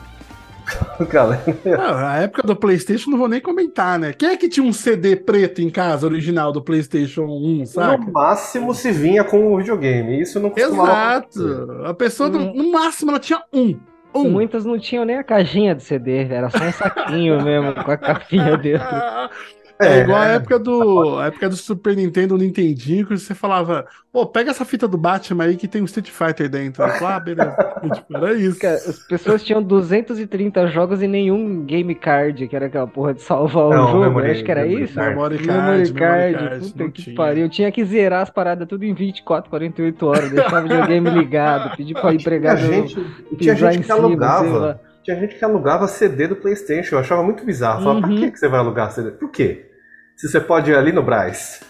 [1.09, 1.43] Galera,
[1.77, 4.13] Ah, a época do PlayStation não vou nem comentar, né?
[4.13, 7.97] Quem é que tinha um CD preto em casa, original do PlayStation 1, saca?
[7.97, 10.21] no máximo se vinha com o videogame.
[10.21, 11.43] Isso não costumava acontecer.
[11.43, 11.85] Exato.
[11.85, 12.53] A pessoa, no, Hum.
[12.55, 13.79] no máximo, ela tinha um.
[14.15, 14.29] Um.
[14.31, 17.97] Muitas não tinham nem a caixinha de CD, era só um saquinho mesmo, com a
[17.97, 18.87] capinha dentro.
[19.79, 20.01] É, É.
[20.01, 24.25] igual a época do a época do Super Nintendo, o Nintendinho, que você falava, pô,
[24.25, 26.81] pega essa fita do Batman aí que tem um Street Fighter dentro.
[26.83, 27.55] Eu falava, ah, beleza.
[27.93, 28.59] Tipo, Era isso.
[28.59, 33.21] Cara, As pessoas tinham 230 jogos e nenhum game card, que era aquela porra de
[33.21, 33.99] salvar Não, o jogo.
[34.05, 34.95] memory- acho que era memory isso.
[34.95, 35.15] card.
[35.15, 37.15] Memory Memory card, memory card, puta que tinha.
[37.15, 37.43] pariu.
[37.45, 41.75] Eu tinha que zerar as paradas tudo em 24, 48 horas, deixar o videogame ligado,
[41.77, 42.99] pedir pra Tinha empregado gente,
[43.31, 44.81] e tinha gente em que cima, sei alugava.
[45.07, 46.95] Tinha gente que alugava CD do Playstation.
[46.95, 47.79] Eu achava muito bizarro.
[47.79, 48.17] Eu Falava, pra Uhum.
[48.17, 49.11] que que você vai alugar CD?
[49.11, 49.71] Por quê?
[50.17, 51.61] Se você pode ir ali no Braz.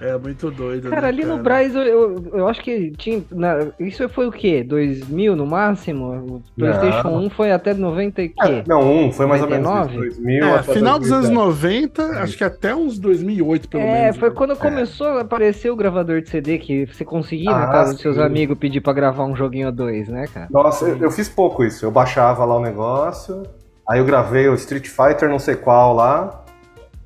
[0.00, 0.88] É muito doido.
[0.90, 3.22] Cara, né, ali no Braz, eu, eu, eu acho que tinha.
[3.30, 4.62] na- isso foi o quê?
[4.64, 6.06] 2000 no máximo?
[6.36, 7.24] O PlayStation Não.
[7.26, 8.62] 1 foi até 90 e quê?
[8.66, 10.08] não, um foi mais ou menos 99?
[10.08, 11.30] isso, 2000 É, final dos anos 2010.
[11.30, 14.16] 90, acho que até uns 2008, pelo É, menos.
[14.16, 14.34] foi né?
[14.34, 18.00] quando começou a aparecer o gravador de CD que você conseguia na Ah, casa dos
[18.02, 18.22] seus sim.
[18.22, 20.48] amigos pedir pra gravar um joguinho ou dois, né, cara?
[20.50, 21.84] Nossa, eu, eu fiz pouco isso.
[21.84, 23.42] Eu baixava lá o negócio,
[23.88, 26.43] aí eu gravei o Street Fighter não sei qual lá.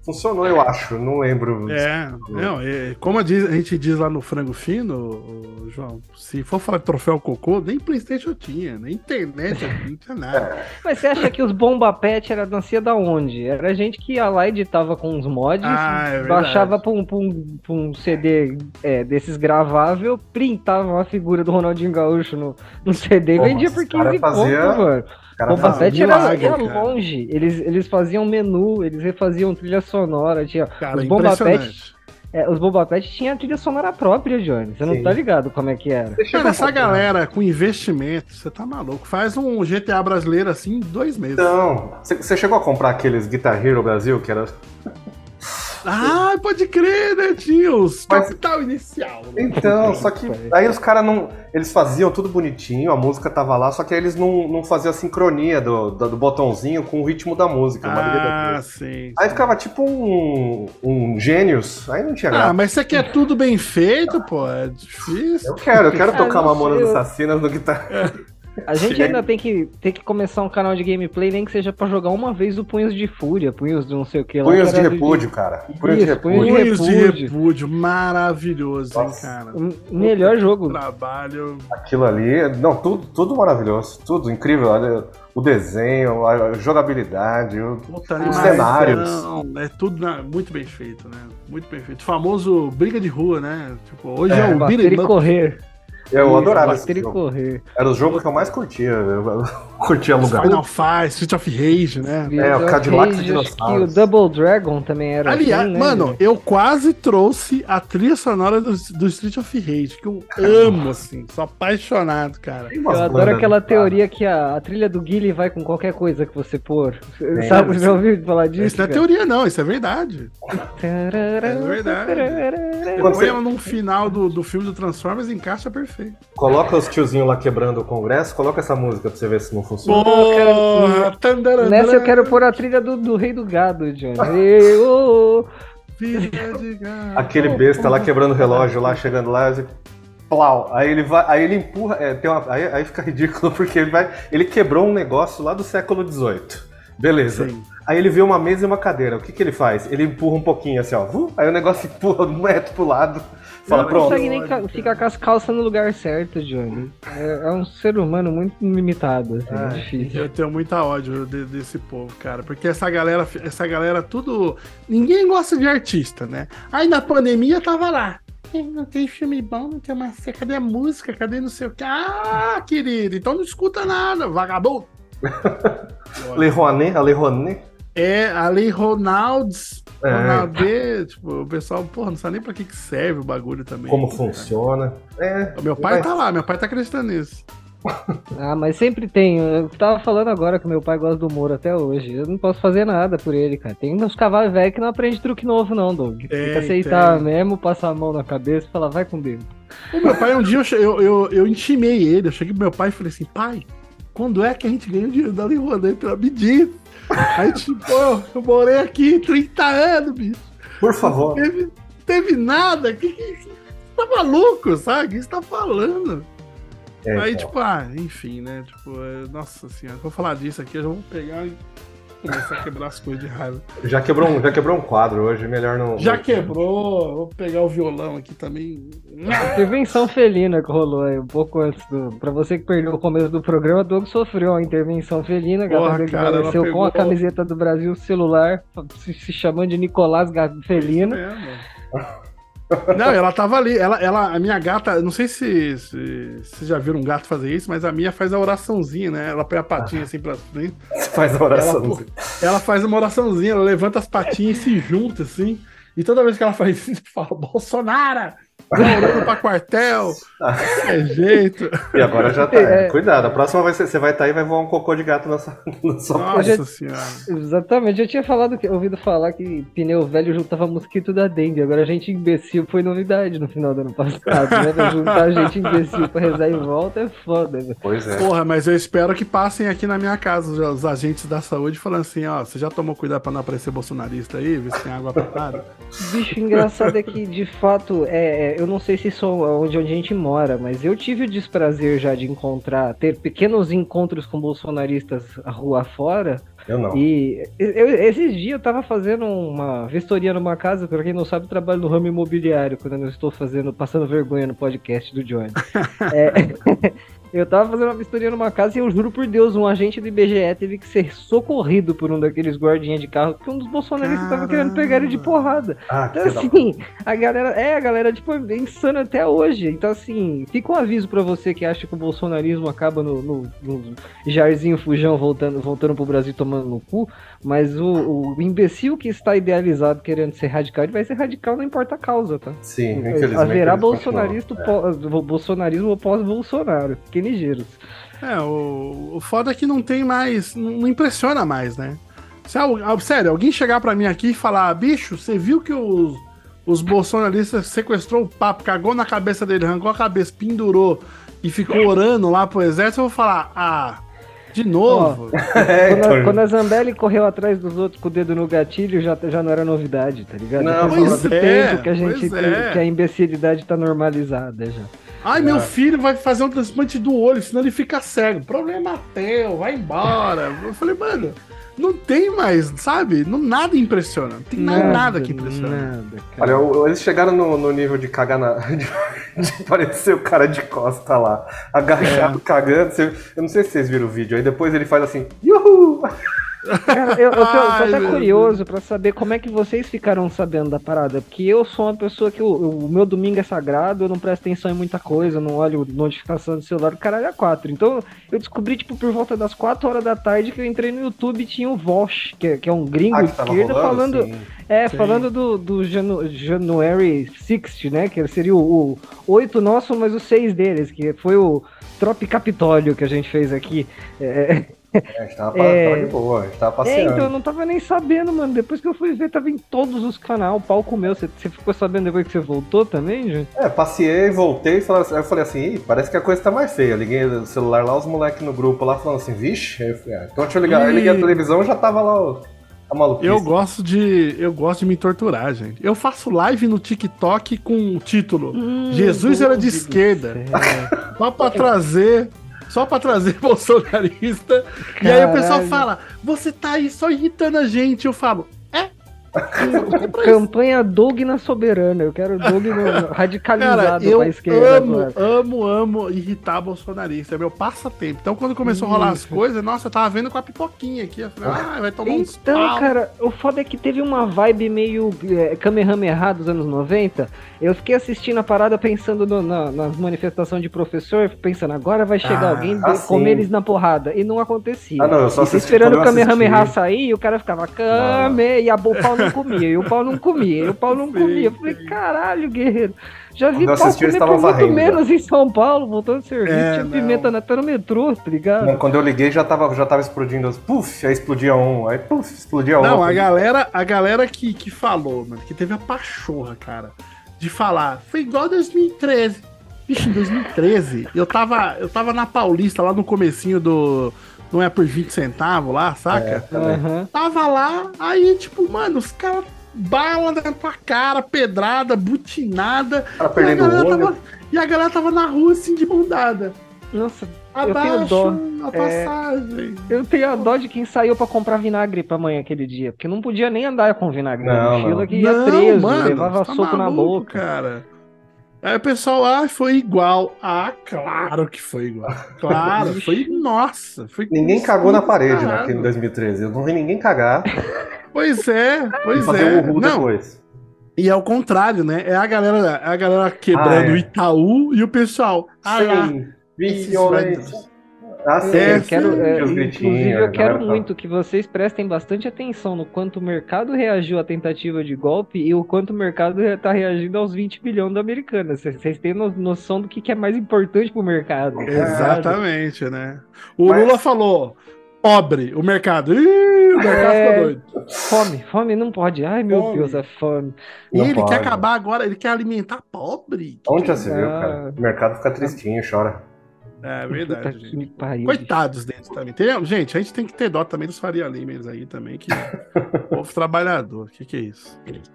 [0.09, 1.71] Funcionou, eu acho, não lembro.
[1.71, 6.43] É, não, é, como a, diz- a gente diz lá no Frango Fino, João, se
[6.43, 10.57] for falar de troféu cocô, nem Playstation tinha, nem internet não tinha nada.
[10.83, 13.45] Mas você acha que os bomba pet era nascia da onde?
[13.47, 17.17] Era gente que ia lá editava com uns mods, Ah, é baixava pra um, pra
[17.19, 22.95] um- pra um CD é, desses gravável, printava uma figura do Ronaldinho Gaúcho no, no
[22.95, 25.05] CD e vendia por os cara 15 fazia- conto, mano.
[25.39, 26.82] O cara Bomba fazia- Pet era, milagre, cara.
[26.82, 27.28] longe.
[27.30, 30.45] Eles, eles faziam menu, eles refaziam trilha sonora.
[30.45, 31.95] Tinha Cara, os Bomba Pet.
[32.32, 34.74] É, os Boba Fett tinha trilha sonora própria, Johnny.
[34.76, 35.03] Você não Sim.
[35.03, 36.14] tá ligado como é que era.
[36.30, 39.07] Cara, essa galera com investimento, você tá maluco.
[39.07, 41.39] Faz um GTA brasileiro assim em dois meses.
[41.39, 44.45] Então, você você chegou a comprar aqueles Guitar Hero Brasil, que era.
[45.91, 47.34] Ah, pode crer, né?
[47.34, 49.22] Tinha os Mas- capital inicial.
[49.34, 49.43] né?
[49.43, 51.28] Então, só que aí os caras não.
[51.55, 54.91] Eles faziam tudo bonitinho, a música tava lá, só que aí eles não, não faziam
[54.91, 57.89] a sincronia do, do, do botãozinho com o ritmo da música.
[57.89, 58.62] Ah, daquele.
[58.62, 59.12] sim.
[59.18, 62.53] Aí ficava tipo um, um Gênios, aí não tinha Ah, graça.
[62.53, 64.47] mas você quer tudo bem feito, pô.
[64.47, 65.49] É difícil.
[65.51, 68.12] Eu quero, eu quero Ah, tocar Mamonas Assassinas no guitarra.
[68.67, 71.53] A gente Chega- ainda tem que, tem que começar um canal de gameplay, nem que
[71.53, 74.39] seja pra jogar uma vez o Punhos de Fúria, Punhos de não sei o que
[74.41, 74.45] lá.
[74.51, 75.59] Punhos de repúdio, cara.
[75.81, 76.77] Punhos de Isso, punhos repúdio.
[76.77, 77.69] Punhos de repúdio.
[77.69, 79.53] Maravilhoso, hein, cara.
[79.91, 80.69] Melhor jogo.
[80.71, 81.59] Trabalho.
[81.73, 84.69] Aquilo ali, não, tudo, tudo maravilhoso, tudo incrível.
[84.69, 85.05] Olha,
[85.35, 87.57] o desenho, a jogabilidade,
[87.87, 89.09] Puta Os cenários.
[89.57, 91.19] É tudo na- muito bem feito, né?
[91.49, 92.01] Muito bem feito.
[92.01, 93.77] O famoso briga de rua, né?
[93.89, 95.59] Tipo, hoje é, É, o Bater e correr.
[96.11, 97.13] Eu adorava esse jogo.
[97.13, 97.63] correr.
[97.77, 98.91] Era o jogo que eu mais curtia.
[98.91, 99.45] Eu
[99.79, 100.43] curtia alugar.
[100.43, 102.29] Final Fight, Street of Rage, né?
[102.33, 103.87] É, o Cadillac Rage, que o.
[103.87, 108.72] Double Dragon também era Aliás, assim, né, mano, eu quase trouxe a trilha sonora do,
[108.95, 111.26] do Street of Rage, que eu amo, assim.
[111.33, 112.68] Sou apaixonado, cara.
[112.74, 116.35] Eu adoro aquela teoria que a, a trilha do Guile vai com qualquer coisa que
[116.35, 116.99] você pôr.
[117.18, 118.64] Tem, Sabe, mas- já ouviu falar disso?
[118.64, 120.31] Isso não é teoria, não, isso é verdade.
[120.83, 121.11] É
[121.66, 123.01] verdade.
[123.01, 126.16] Quando Põe num final do, do filme do Transformers encaixa perfeito.
[126.37, 129.62] coloca os tiozinhos lá quebrando o congresso, coloca essa música pra você ver se não
[129.69, 130.03] funciona.
[130.05, 131.16] Porra!
[131.21, 134.16] tandarandã, Nessa eu quero pôr a trilha do, do Rei do Gado, Johnny.
[136.01, 137.19] De gato.
[137.19, 139.66] Aquele besta lá quebrando o relógio lá, chegando lá, assim,
[140.29, 140.71] plau.
[140.73, 143.91] Aí ele vai, aí ele empurra, é, tem uma- aí, aí fica ridículo porque ele
[143.91, 146.69] vai, ele quebrou um negócio lá do século XVIII.
[146.99, 147.49] Beleza.
[147.49, 147.62] Sim.
[147.87, 149.16] Aí ele vê uma mesa e uma cadeira.
[149.16, 149.91] O que que ele faz?
[149.91, 151.07] Ele empurra um pouquinho assim, ó.
[151.37, 153.21] Aí o negócio empurra um metro pro lado.
[153.69, 154.05] Fala, não pronto.
[154.09, 156.91] consegue nem ca- ficar com as calças no lugar certo, Johnny.
[157.07, 160.21] É, é um ser humano muito limitado, assim, Ah, difícil.
[160.23, 162.43] Eu tenho muita ódio de- desse povo, cara.
[162.43, 164.57] Porque essa galera, essa galera, tudo.
[164.89, 166.49] Ninguém gosta de artista, né?
[166.73, 168.19] Aí na pandemia tava lá.
[168.55, 170.11] "Eh, Não tem filme bom, não tem uma.
[170.39, 171.12] Cadê a música?
[171.12, 171.85] Cadê não sei o que?
[171.85, 174.87] Ah, querido, então não escuta nada, vagabundo.
[176.37, 177.61] Le Rouanet, a Le Rouanet.
[177.99, 179.85] É, ali Ronalds.
[180.03, 180.11] É.
[180.11, 183.91] Ronaldê, tipo, o pessoal, porra, não sabe nem pra que, que serve o bagulho também.
[183.91, 184.95] Como funciona.
[185.19, 185.55] É.
[185.61, 186.03] Meu pai Vai.
[186.03, 187.45] tá lá, meu pai tá acreditando nisso.
[188.39, 189.39] Ah, mas sempre tem.
[189.39, 192.13] Eu tava falando agora que meu pai gosta do Moro até hoje.
[192.13, 193.75] Eu não posso fazer nada por ele, cara.
[193.75, 196.19] Tem uns cavalos velhos que não aprende truque novo, não, Doug.
[196.21, 199.43] Tem que aceitar mesmo, passar a mão na cabeça e falar, vai com Deus.
[199.93, 202.71] O meu pai, um dia eu, eu, eu, eu intimei ele, eu cheguei pro meu
[202.71, 203.63] pai e falei assim, pai,
[204.19, 206.71] quando é que a gente ganha o dinheiro da Lei Rouanet pela medida?
[207.37, 210.41] Aí, tipo, pô, eu morei aqui 30 anos, bicho.
[210.81, 211.35] Por favor.
[211.37, 211.69] Teve,
[212.05, 212.93] teve nada.
[212.93, 213.49] Que, que, que-
[213.97, 215.07] tá maluco, sabe?
[215.07, 216.25] O que você tá falando?
[217.05, 217.47] É, Aí, então.
[217.47, 218.64] tipo, ah, enfim, né?
[218.66, 221.47] Tipo, é, nossa senhora, vou falar disso aqui, eu já vou pegar
[222.23, 223.61] começar a quebrar as coisas de raiva.
[223.85, 225.99] Já quebrou, um, já quebrou um quadro hoje, melhor não.
[225.99, 228.91] Já quebrou, vou pegar o violão aqui também.
[229.53, 232.11] Intervenção felina que rolou aí um pouco antes do.
[232.19, 235.64] Pra você que perdeu o começo do programa, Doug sofreu uma intervenção felina.
[235.66, 238.62] A Porra, cara, ela apareceu com a pegou- camiseta do Brasil celular,
[238.97, 241.16] se, se chamando de Nicolás Ga- Felina.
[241.16, 242.28] Isso mesmo.
[242.97, 243.79] Não, ela tava ali.
[243.79, 247.55] Ela, ela, a minha gata, não sei se, se vocês já viram um gato fazer
[247.55, 249.31] isso, mas a minha faz a oraçãozinha, né?
[249.31, 250.77] Ela põe a patinha assim pra frente.
[251.14, 251.85] Faz a oração.
[251.85, 252.05] Ela,
[252.43, 255.59] ela faz uma oraçãozinha, ela levanta as patinhas e se junta assim.
[255.97, 258.35] E toda vez que ela faz isso, fala: Bolsonaro!
[258.69, 260.13] Tá orando pra quartel!
[260.89, 261.71] É jeito.
[261.95, 262.59] E agora já tá.
[262.59, 262.89] É.
[262.89, 265.03] Cuidado, a próxima vai ser, você vai estar aí e vai voar um cocô de
[265.03, 265.59] gato na sua.
[265.83, 266.19] Na sua...
[266.19, 266.99] Nossa senhora.
[267.29, 271.63] Exatamente, eu tinha falado que, ouvido falar que pneu velho juntava mosquito da dengue.
[271.63, 274.91] Agora gente imbecil foi novidade no final do ano passado, né?
[274.91, 277.77] Juntar gente imbecil pra rezar em volta é foda, velho.
[277.81, 278.17] Pois é.
[278.17, 282.03] Porra, mas eu espero que passem aqui na minha casa os- agentes da saúde falando
[282.03, 284.57] assim: ó, você já tomou cuidado pra não aparecer bolsonarista aí?
[284.59, 285.65] Vê se tem água parada?
[286.13, 289.93] Bicho, engraçado é que, de fato, é, é, eu não sei se sou onde, onde
[289.93, 294.41] a gente mora, mas eu tive o desprazer já de encontrar, ter pequenos encontros com
[294.41, 296.41] bolsonaristas a rua fora.
[296.67, 296.95] Eu não.
[296.97, 301.47] E eu- esses dias eu tava fazendo uma vistoria numa casa, pra quem não sabe,
[301.47, 305.25] eu trabalho no ramo imobiliário, quando eu não estou fazendo, passando vergonha no podcast do
[305.25, 305.51] Johnny.
[306.15, 306.31] É,
[307.33, 310.09] Eu tava fazendo uma vistoria numa casa e eu juro por Deus, um agente do
[310.09, 314.29] IBGE teve que ser socorrido por um daqueles guardinhas de carro, porque um dos bolsonaristas
[314.29, 315.76] tava querendo pegar ele de porrada.
[315.91, 316.74] Ah, Então, assim,
[317.05, 319.68] a galera, é, a galera, tipo, é insana até hoje.
[319.68, 323.53] Então, assim, fica um aviso pra você que acha que o bolsonarismo acaba no, no,
[323.62, 323.95] no
[324.26, 327.09] Jairzinho Fujão voltando, voltando pro Brasil tomando no cu,
[327.45, 331.62] mas o, o imbecil que está idealizado querendo ser radical, ele vai ser radical, não
[331.62, 332.53] importa a causa, tá?
[332.62, 333.36] Sim, infelizmente.
[333.36, 334.78] Haverá bolsonarista, continuam.
[334.78, 334.93] É.
[334.93, 336.97] pós- bolsonarismo pós-Bolsonaro.
[337.11, 337.66] Que ligeiros.
[338.20, 340.55] É, o, o foda é que não tem mais.
[340.55, 341.97] Não, impressiona mais, né?
[342.47, 342.59] Se,
[343.01, 346.16] sério, alguém chegar pra mim aqui e falar, bicho, você viu que os,
[346.66, 351.01] os bolsonaristas sequestrou o papo, cagou na cabeça dele, arrancou a cabeça, pendurou
[351.43, 353.99] e ficou orando lá pro exército, eu vou falar, ah,
[354.63, 355.31] de novo.
[355.55, 358.47] É, Quando, a, então, quando a Zambelli correu atrás dos outros com o dedo no
[358.47, 360.63] gatilho, já, já não era novidade, tá ligado?
[360.65, 361.29] Não, pois é,
[361.69, 362.71] tempo que a gente pois tem- é.
[362.73, 364.83] que a imbecilidade tá normalizada já.
[365.25, 368.45] Ai, meu filho vai fazer um transplante do olho, senão ele fica cego.
[368.45, 370.53] Problema teu, vai embora.
[370.63, 371.33] Eu falei, mano,
[371.79, 373.24] não tem mais, sabe?
[373.24, 374.35] Não, nada impressiona.
[374.35, 375.68] Não tem nada, nada que impressiona.
[375.93, 376.59] Nada, cara.
[376.59, 378.55] Olha, eles chegaram no, no nível de cagar na.
[378.68, 378.87] de,
[379.43, 382.93] de parecer o cara de costa lá, agachado, cagando.
[382.93, 386.03] Você- eu não sei se vocês viram o vídeo, aí depois ele faz assim, Yuhu!
[386.85, 389.89] Cara, eu, eu tô, tô Ai, até meu curioso pra saber como é que vocês
[389.89, 391.21] ficaram sabendo da parada.
[391.21, 394.43] Porque eu sou uma pessoa que o, o meu domingo é sagrado, eu não presto
[394.43, 397.71] atenção em muita coisa, não olho notificação do celular, o caralho é 4.
[397.71, 398.01] Então
[398.31, 401.43] eu descobri, tipo, por volta das 4 horas da tarde que eu entrei no YouTube
[401.43, 403.83] e tinha o Vosh, que, é- que é um gringo Ah, esquerda, rolando?
[403.83, 404.25] falando.
[404.25, 404.35] Sim.
[404.69, 404.97] É, Sim.
[404.99, 408.09] falando do, do Janu January 60, né?
[408.09, 411.62] Que seria o, o 8 nosso, mas o 6 deles, que foi o
[411.99, 413.87] Trop Capitólio que a gente fez aqui.
[414.21, 415.91] É, É, a gente tava, É.
[415.91, 417.12] tava de boa, a gente tava é, passeando.
[417.12, 418.55] então eu não tava nem sabendo, mano.
[418.55, 421.14] Depois que eu fui ver, tava em todos os canais, o pau comeu.
[421.14, 423.49] Você, você ficou sabendo depois que você voltou também, gente?
[423.57, 426.72] É, passei, voltei, assim- aí eu falei assim, Ih, parece que a coisa tá mais
[426.72, 426.97] feia.
[426.97, 430.18] Liguei o celular lá, os moleques no grupo lá falando assim, vixe, aí eu falei,
[430.18, 430.80] ah, então deixa eu ligar.
[430.82, 432.41] Aí eu liguei a televisão já tava lá o,
[432.91, 433.26] a maluquice.
[433.28, 434.36] Eu gosto de.
[434.39, 435.84] Eu gosto de me torturar, gente.
[435.84, 438.55] Eu faço live no TikTok com o título
[438.93, 440.34] Jesus era de esquerda.
[441.18, 442.30] Só pra trazer.
[442.69, 444.64] Só pra trazer bolsonarista.
[445.03, 445.69] E aí o pessoal Caralho.
[445.69, 448.07] fala: Você tá aí só irritando a gente.
[448.07, 448.89] Eu falo: É?
[450.25, 452.03] Campanha Doug na soberana.
[452.05, 455.12] Eu quero Doug no- no- Cara, radicalizado eu pra esquerda amo, agora.
[455.16, 457.35] amo, amo irritar bolsonarista.
[457.35, 458.19] É meu passatempo.
[458.21, 461.21] Então, quando começou a rolar as coisas, nossa, eu tava vendo com a pipoquinha aqui.
[461.21, 462.79] Eu falei, ah, vai tomar Então, pau.
[462.79, 467.29] cara, o foda é que teve uma vibe meio é, Kamehameha dos anos 90.
[467.61, 472.19] Eu fiquei assistindo a parada pensando no- na- nas manifestações de professor, pensando, agora vai
[472.19, 474.15] chegar Ah, alguém ah, de- comer eles na porrada.
[474.15, 475.03] E não acontecia.
[475.03, 478.61] Ah, não, eu só E assisti esperando o Kamehameha sair, e o cara ficava Kame,
[478.63, 481.13] e a, o pau não comia, e o pau não comia, e o pau não
[481.13, 481.47] comia.
[481.47, 482.95] Eu falei, caralho, guerreiro.
[483.35, 486.23] Já vi Quando pau assisti, comer por muito varrendo, menos em São Paulo, voltando a
[486.23, 486.91] serviço, É, tinha não.
[486.91, 488.67] pimenta na- até no metrô, tá ligado?
[488.67, 490.51] Não, quando eu liguei já tava, já tava explodindo.
[490.67, 493.03] Puf, aí explodia um, aí puf, explodia Não, outro.
[493.05, 496.91] a galera, a galera que, que falou, mano, que teve a pachorra, cara,
[497.39, 499.43] de falar, foi igual 2013.
[499.86, 504.12] Vixe, em 2013, eu tava, eu tava na Paulista, lá no comecinho do.
[504.53, 506.41] Não é por 20 centavos lá, saca?
[506.41, 506.74] também.
[506.74, 507.09] Aham.
[507.12, 513.03] Tava lá, aí, tipo, mano, os caras bala na tua cara, pedrada, butinada.
[513.16, 514.18] Cara E a, tava,
[514.53, 516.53] e a galera tava na rua assim de bundada.
[516.93, 517.28] Nossa,
[517.63, 518.31] Abaixo dó.
[518.65, 519.05] a É.
[519.05, 519.75] passagem.
[519.91, 523.09] Eu tenho a dó de quem saiu pra comprar vinagre pra amanhã aquele dia, porque
[523.09, 525.07] não podia nem andar com vinagre na Não, mochila não.
[525.07, 527.39] que ia preso, levava tá soco na maluco, boca.
[527.39, 527.87] cara.
[528.61, 530.35] Aí o pessoal, ah, foi igual.
[530.43, 532.13] Ah, claro que foi igual.
[532.41, 533.27] Claro, foi.
[533.31, 534.27] Nossa, foi.
[534.33, 535.61] Ninguém cagou na parede Caralho.
[535.61, 536.43] naquele 2013.
[536.43, 537.45] Eu não vi ninguém cagar
[538.13, 539.51] Pois é, e pois fazer é.
[539.61, 540.43] um urro Não, depois.
[540.97, 542.03] e é o contrário, né?
[542.05, 543.93] É a galera, é a galera quebrando Ah, é.
[543.93, 545.47] o Itaú e o pessoal.
[545.65, 545.79] Ah.
[546.09, 546.27] Sim,
[546.59, 547.69] violência.
[548.27, 548.57] Ah, sim.
[548.59, 552.75] É, Eu quero, sim, é, inclusive, eu quero tá- muito que vocês prestem bastante atenção
[552.75, 556.73] no quanto o mercado reagiu à tentativa de golpe e o quanto o mercado está
[556.73, 558.57] reagindo aos 20 bilhões da americana.
[558.57, 561.57] Vocês têm no- noção do que, que é mais importante pro mercado.
[561.57, 561.63] tá?
[561.65, 563.21] Exatamente, né?
[563.57, 564.57] O Mas- Lula falou:
[565.01, 566.13] pobre, o mercado.
[566.13, 567.29] Ih, o mercado É.
[567.29, 567.63] ficou doido.
[567.89, 569.25] Fome, fome não pode.
[569.25, 569.79] Ai, meu Fome.
[569.79, 570.53] Deus, é fome.
[570.93, 571.29] E Não ele pode.
[571.31, 573.61] quer acabar agora, ele quer alimentar pobre.
[573.69, 574.41] Onde já se viu, Ah.
[574.41, 574.75] cara?
[574.77, 576.27] O mercado fica tristinho, chora.
[576.83, 577.87] É verdade, gente.
[577.87, 578.24] pariu.
[578.24, 579.33] Coitados deles também.
[579.33, 582.29] Tem- gente, a gente tem que ter dó também dos Faria Limers aí também, que
[583.11, 584.07] povo trabalhador.
[584.07, 584.81] O que, que é isso?
[584.87, 585.09] Eles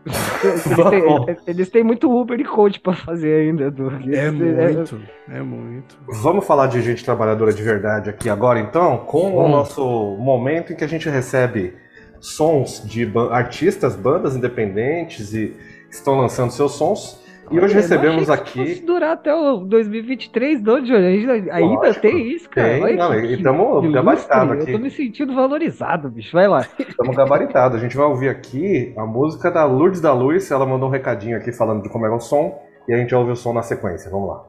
[0.89, 4.07] têm, eles têm muito Uber e coach pra fazer ainda, Doug.
[4.09, 5.97] É Eles- muito, é muito.
[6.21, 9.51] Vamos falar de gente trabalhadora de verdade aqui agora, então, com o Vamos.
[9.51, 11.75] nosso momento em que a gente recebe
[12.19, 15.55] sons de artistas, bandas independentes e
[15.89, 17.22] estão lançando seus sons.
[17.53, 18.69] E hoje recebemos não achei que aqui.
[18.71, 21.05] fosse durar até o 2023, não, Johnny.
[21.29, 22.67] Ainda, ainda Lógico, tem isso, cara.
[22.69, 22.83] tem.
[22.83, 23.91] Olha Não, que- e que tamo ilustre.
[23.91, 24.71] gabaritado aqui.
[24.71, 26.31] Eu tô me sentindo valorizado, bicho.
[26.33, 26.67] Vai lá.
[26.79, 27.77] Estamos gabaritados.
[27.77, 30.49] A gente vai ouvir aqui a música da Lourdes da Luz.
[30.51, 32.59] Ela mandou um recadinho aqui falando de como é o som.
[32.87, 34.09] E a gente ouve o som na sequência.
[34.11, 34.45] Vamos lá.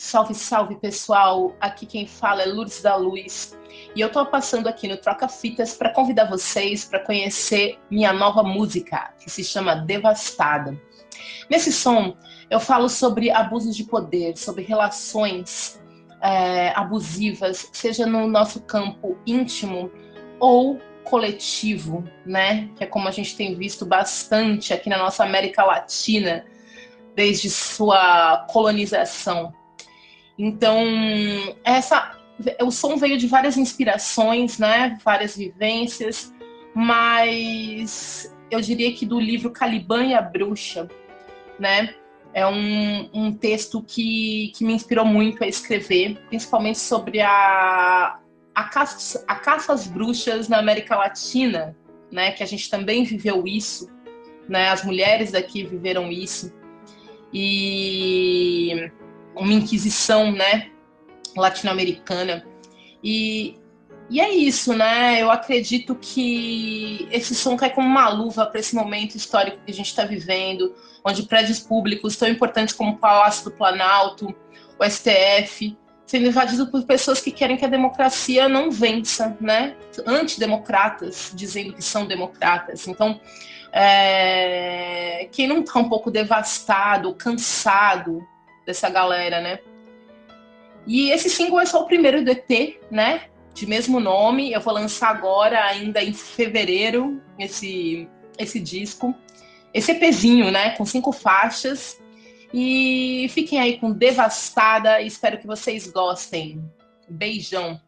[0.00, 1.52] Salve, salve pessoal!
[1.60, 3.58] Aqui quem fala é Lourdes da Luz
[3.96, 8.44] e eu tô passando aqui no Troca Fitas para convidar vocês para conhecer minha nova
[8.44, 10.76] música que se chama Devastada.
[11.50, 12.14] Nesse som
[12.50, 15.80] eu falo sobre abusos de poder, sobre relações
[16.22, 19.90] é, abusivas, seja no nosso campo íntimo
[20.40, 22.68] ou coletivo, né?
[22.76, 26.44] Que é como a gente tem visto bastante aqui na nossa América Latina
[27.14, 29.52] desde sua colonização.
[30.38, 30.84] Então,
[31.64, 32.16] essa,
[32.62, 34.98] o som veio de várias inspirações, né?
[35.04, 36.32] Várias vivências,
[36.74, 40.88] mas eu diria que do livro Caliban e a Bruxa,
[41.58, 41.94] né?
[42.38, 48.20] É um, um texto que, que me inspirou muito a escrever, principalmente sobre a,
[48.54, 51.76] a, caça, a caça às bruxas na América Latina,
[52.12, 52.30] né?
[52.30, 53.90] Que a gente também viveu isso,
[54.48, 54.68] né?
[54.68, 56.54] As mulheres daqui viveram isso.
[57.34, 58.88] E
[59.34, 60.70] uma inquisição, né,
[61.36, 62.46] latino-americana.
[63.02, 63.58] E,
[64.10, 65.20] e é isso, né?
[65.20, 69.74] Eu acredito que esse som cai como uma luva para esse momento histórico que a
[69.74, 74.34] gente está vivendo, onde prédios públicos tão importantes como o Palácio do Planalto,
[74.78, 79.76] o STF, sendo invadidos por pessoas que querem que a democracia não vença, né?
[80.06, 82.88] Antidemocratas, dizendo que são democratas.
[82.88, 83.20] Então,
[83.70, 85.28] é...
[85.32, 88.26] quem não está um pouco devastado, cansado
[88.64, 89.58] dessa galera, né?
[90.86, 93.24] E esse single é só o primeiro EP, né?
[93.58, 94.52] De mesmo nome.
[94.52, 99.12] Eu vou lançar agora, ainda em fevereiro, esse, esse disco.
[99.74, 100.70] Esse EPzinho, né?
[100.76, 102.00] Com cinco faixas.
[102.54, 105.02] E fiquem aí com Devastada.
[105.02, 106.62] Espero que vocês gostem.
[107.08, 107.80] Beijão.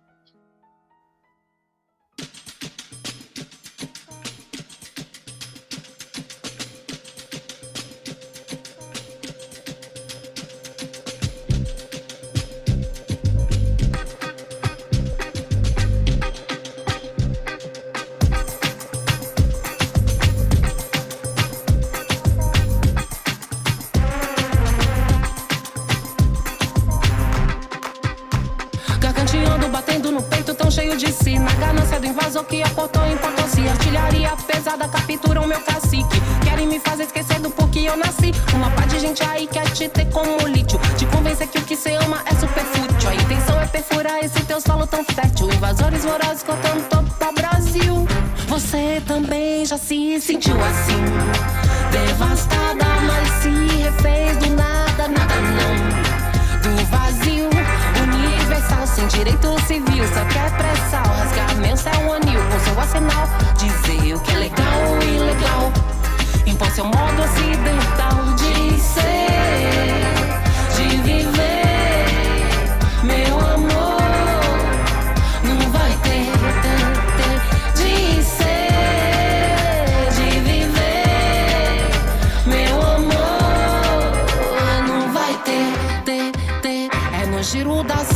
[87.82, 88.09] No